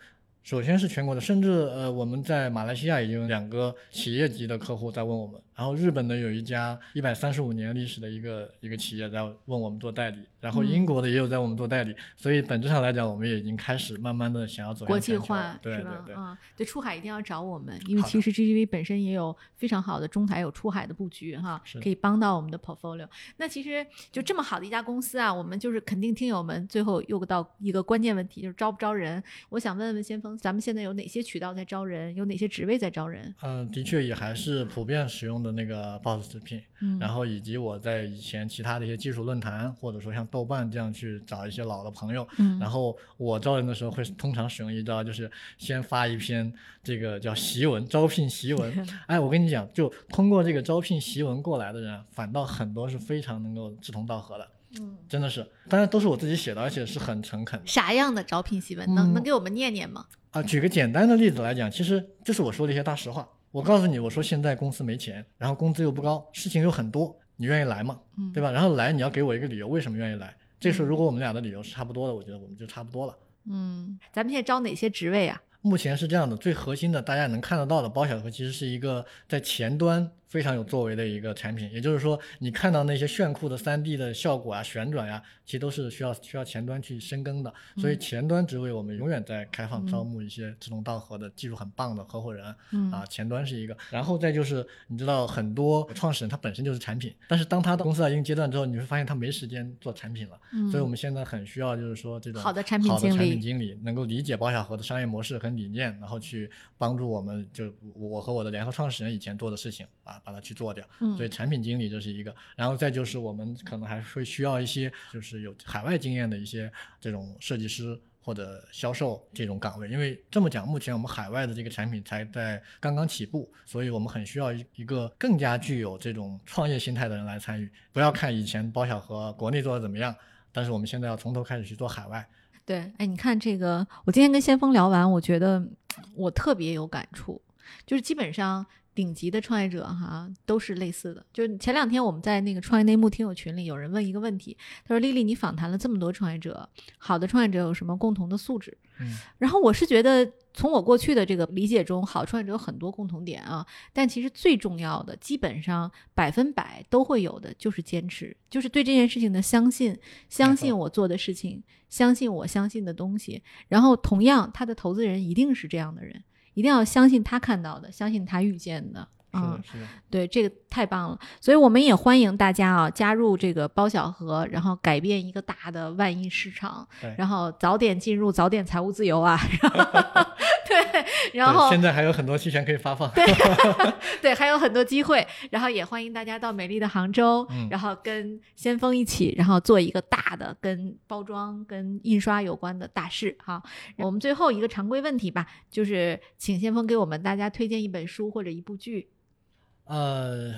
[0.43, 23.09] 首先是全国的，甚至呃，我们在马来西亚已经有两个企业级的客户在问我们，然后日本的有一家一百三十五年历史的一个一个企业在问我们做代理，然后英国的也有在我们做代理，所以本质上来讲，我们也已经开始慢慢的想要走国际化，对对对，啊，对出海一定要找我们，因为其实 GGV 本身也有非常好的中台有出海的布局哈，可以帮到我们的 portfolio。
[23.37, 29.23] 那其实就这么好的一家公司啊，我们就是肯定听友们最后又到一个关键问题，就是招不招人？
[29.51, 30.37] 我想问问先锋。
[30.37, 32.15] 咱们现在有哪些渠道在招人？
[32.15, 33.33] 有哪些职位在招人？
[33.43, 46.53] 嗯，的确也还是普遍使用的那个 Boss 直聘，嗯然后以及我在以前其他的一些技术论坛，或者说像豆瓣这样去找一些老的朋友，嗯然后我招人的时候会通常使用一招，就是先发一篇
[46.83, 48.89] 这个叫檄文，招聘檄文。
[49.07, 54.49] 哎，我跟你讲，就通过这个招聘檄文过来的人啊，反倒很多是非常能够志同道合的，
[54.81, 57.67] 嗯，真的是，当然都是我自己写的，而且是很诚恳的。
[57.67, 58.95] 啥样的招聘檄文？
[58.95, 60.07] 能嗯能给我们念念吗？
[60.31, 63.29] 啊，举个简单的例子来讲，其实就是我说的一些大实话。
[63.55, 68.01] 我告诉你，我说现在公司没钱，然后工资又不高，事情又很多，你愿意来吗？
[68.19, 68.51] 嗯对吧？
[68.51, 70.37] 然后来，你要给我一个理由，为什么愿意来？
[70.59, 73.17] 这时候如果我们俩的理由是差不多的，我觉得我们就差不多了。
[73.49, 75.41] 嗯，咱们现在招哪些职位啊？
[75.61, 81.71] 目前是这样的，最核心的大家能看得到的包小哥，其实是一个在前端非常有作为的一个产品。
[81.73, 87.55] 也就是说，你看到那些炫酷的 3D 的效果啊、旋转呀、其实都是需要需要前端去深耕的。
[87.77, 92.53] 所以前端职位我们永远在开放招募一些志同道合的、技术很棒的合伙人。
[92.73, 100.37] 嗯啊，前端是一个，然后再就是你知道很多创始人他本身就是产品，但是当他到公司到一定阶段之后，你会发现他没时间做产品了。
[100.53, 110.85] 嗯所以我们现在很需要就是说这种好的产品好的产经理品经理能够理解包小盒的商业模式和理念，然后去帮助我们，就我和我的联合创始人以前做的事情啊，把它去做掉。
[111.01, 116.71] 嗯所以产品经理这是一个，然后再就是我们可能还会需要一些就是有海外经验的一些
[117.01, 118.01] 这种设计师。
[118.27, 127.71] 或者销售这种岗位，因为这么讲，目前我们海外的这个产品才在刚刚起步，所以我们很需要一一个更加具有这种创业心态的人来参与。
[127.93, 130.17] 不要看以前包小盒国内做的怎么样，
[130.53, 132.27] 但是我们现在要从头开始去做海外。
[132.65, 135.63] 对，哎，你看这个，我今天跟先锋聊完，我觉得
[136.15, 137.43] 我特别有感触，
[137.85, 138.65] 就是基本上
[138.95, 141.25] 顶级的创业者哈都是类似的。
[141.33, 144.57] 就是前两天我们在那个创业内幕听友群里，有人问一个问题，
[144.87, 146.69] 他说：“丽丽，你访谈了这么多创业者，
[146.99, 159.99] 好的创业者有什么共同的素质？”嗯，然后我是觉得，从我过去的这个理解中，好创业者有很多共同点啊，但其实最重要的，基本上百分百都会有的，就是坚持，就是对这件事情的相信，
[160.29, 161.61] 相信我做的事情，
[161.91, 163.43] 相信我相信的东西。
[163.67, 166.23] 然后，同样，他的投资人一定是这样的人，
[166.55, 169.07] 一定要相信他看到的，相信他遇见的。
[169.37, 176.87] 嗯、是的，对，这个太棒了，所以我们也欢迎大家啊加入这个包小盒，然后改变一个大的万亿市场，
[177.19, 179.37] 然后早点进入，早点财务自由啊！
[180.93, 183.11] 对，然后现在还有很多期权可以发放。
[184.21, 193.63] 对，还有很多机会，然后也欢迎大家到美丽的杭州，嗯然后跟先锋一起，然后做一个大的跟包装、跟印刷有关的大事哈。
[193.97, 199.09] 我们最后一个常规问题吧，就是请先锋给我们大家推荐一本书或者一部剧。
[199.85, 200.55] 呃，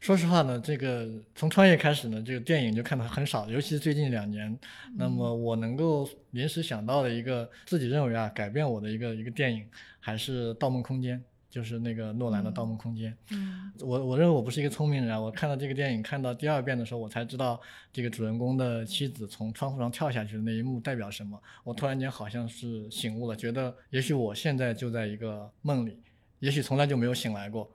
[0.00, 4.56] 说实话呢，这个从创业开始呢，这个电影就看的很少，尤其是最近两年。
[4.96, 9.66] 那么我能够临时想到的一个自己认为啊改变我的一个一个电影，
[9.98, 11.18] 还是《盗梦空间》，
[11.50, 13.10] 就是那个诺兰的《盗梦空间》。
[13.30, 17.60] 嗯我我认为我不是一个聪明人啊，我看到这个电影看到第二遍的时候，我才知道
[17.92, 21.40] 这个主人公的妻子从窗户上跳下去的那一幕代表什么。
[21.64, 25.98] 我突然间好像是醒悟了，觉得也许我现在就在一个梦里，
[26.38, 27.68] 也许从来就没有醒来过。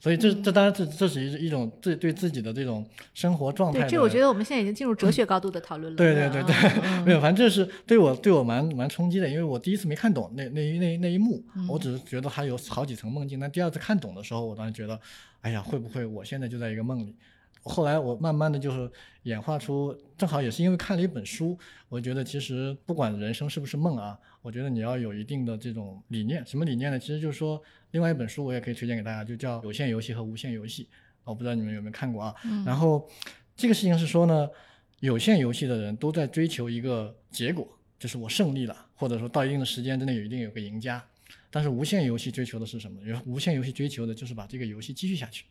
[0.00, 5.96] 所以这这当然这这是一一种自对自己的这种生活状态对，这我觉得我们现在已经进入哲学高度的讨论了。
[5.96, 6.54] 对对对对
[6.84, 13.40] 嗯 没有，反正这是对我对我蛮蛮冲击的，因为我第一次没看懂那那一那一那一幕，嗯我只是觉得它有好几层梦境。
[13.40, 14.98] 但第二次看懂的时候，我当时觉得，
[15.40, 17.14] 哎呀，会不会我现在就在一个梦里？
[17.64, 18.90] 后来我慢慢的就是
[19.24, 21.58] 演化出，正好也是因为看了一本书，
[21.88, 26.42] 我觉得其实不管人生是不是梦啊，我觉得你要有一定的这种理念。
[26.46, 26.98] 什么理念呢？
[26.98, 27.60] 其实就是说，
[27.92, 30.84] 另外一本书我也可以推荐给大家，就叫《有限游戏和无限游戏》。
[31.24, 32.34] 我不知道你们有没有看过啊？
[32.44, 33.08] 嗯然后
[33.56, 34.48] 这个事情是说呢，
[35.00, 41.04] 有限游戏的人都在追求一个结果，就是我胜利了，或者说到一定的时间之内有一定有个赢家。
[41.50, 43.00] 但是无限游戏追求的是什么？
[43.26, 45.44] 无限游戏追求的就是把这个游戏继续下去，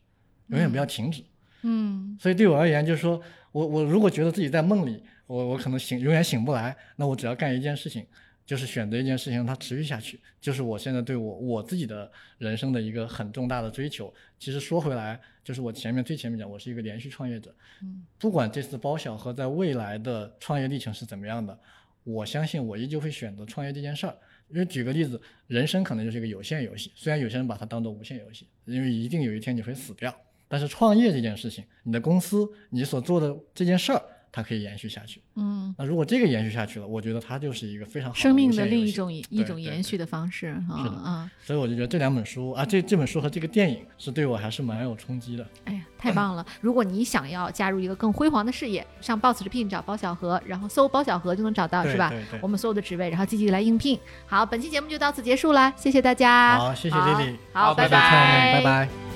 [0.48, 1.24] 永远不要停止。
[1.64, 3.20] 嗯所以对我而言，就是说
[3.52, 8.06] 我我如果觉得自己在梦里，我我可能醒永远醒不来，那我只要干一件事情，
[8.48, 14.12] 就是选择一件事情它持续下去，就是我现在对我我自己的人生的一个很重大的追求。
[14.40, 21.60] 其实说回来，就是我前面最前面讲，我是一个连续创业者，嗯，不管这次包小和在未来的创业历程是怎么样的，
[22.06, 24.16] 我相信我依旧会选择创业这件事儿。
[24.48, 30.16] 因为举个例子，人生可能就是一个有限游戏，虽然有些人把它当做无限游戏，因为一定有一天你会死掉。
[30.48, 34.02] 但是创业这件事情，你的公司你所做的这件事儿，
[34.38, 35.20] 它可以延续下去。
[35.34, 41.32] 嗯，那如果这个延续下去了，我觉得它就是一个非常好生命的另一种一种延续的方式啊是的啊！
[41.44, 45.44] 所以我就觉得这两本书啊，这这本书和这个电影是对我还是蛮有冲击的。
[45.66, 46.46] 哎呀，太棒了！
[46.62, 52.40] 如果你想要加入一个更辉煌的事业，上 Boss 直聘找包小何，然后搜包小何就能找到，是吧对对？
[52.44, 54.00] 我们所有的职位，然后积极地来应聘。
[54.28, 56.60] 好，本期节目就到此结束了，谢谢大家。
[56.60, 59.07] 好，谢谢好丽丽，好，拜拜拜拜。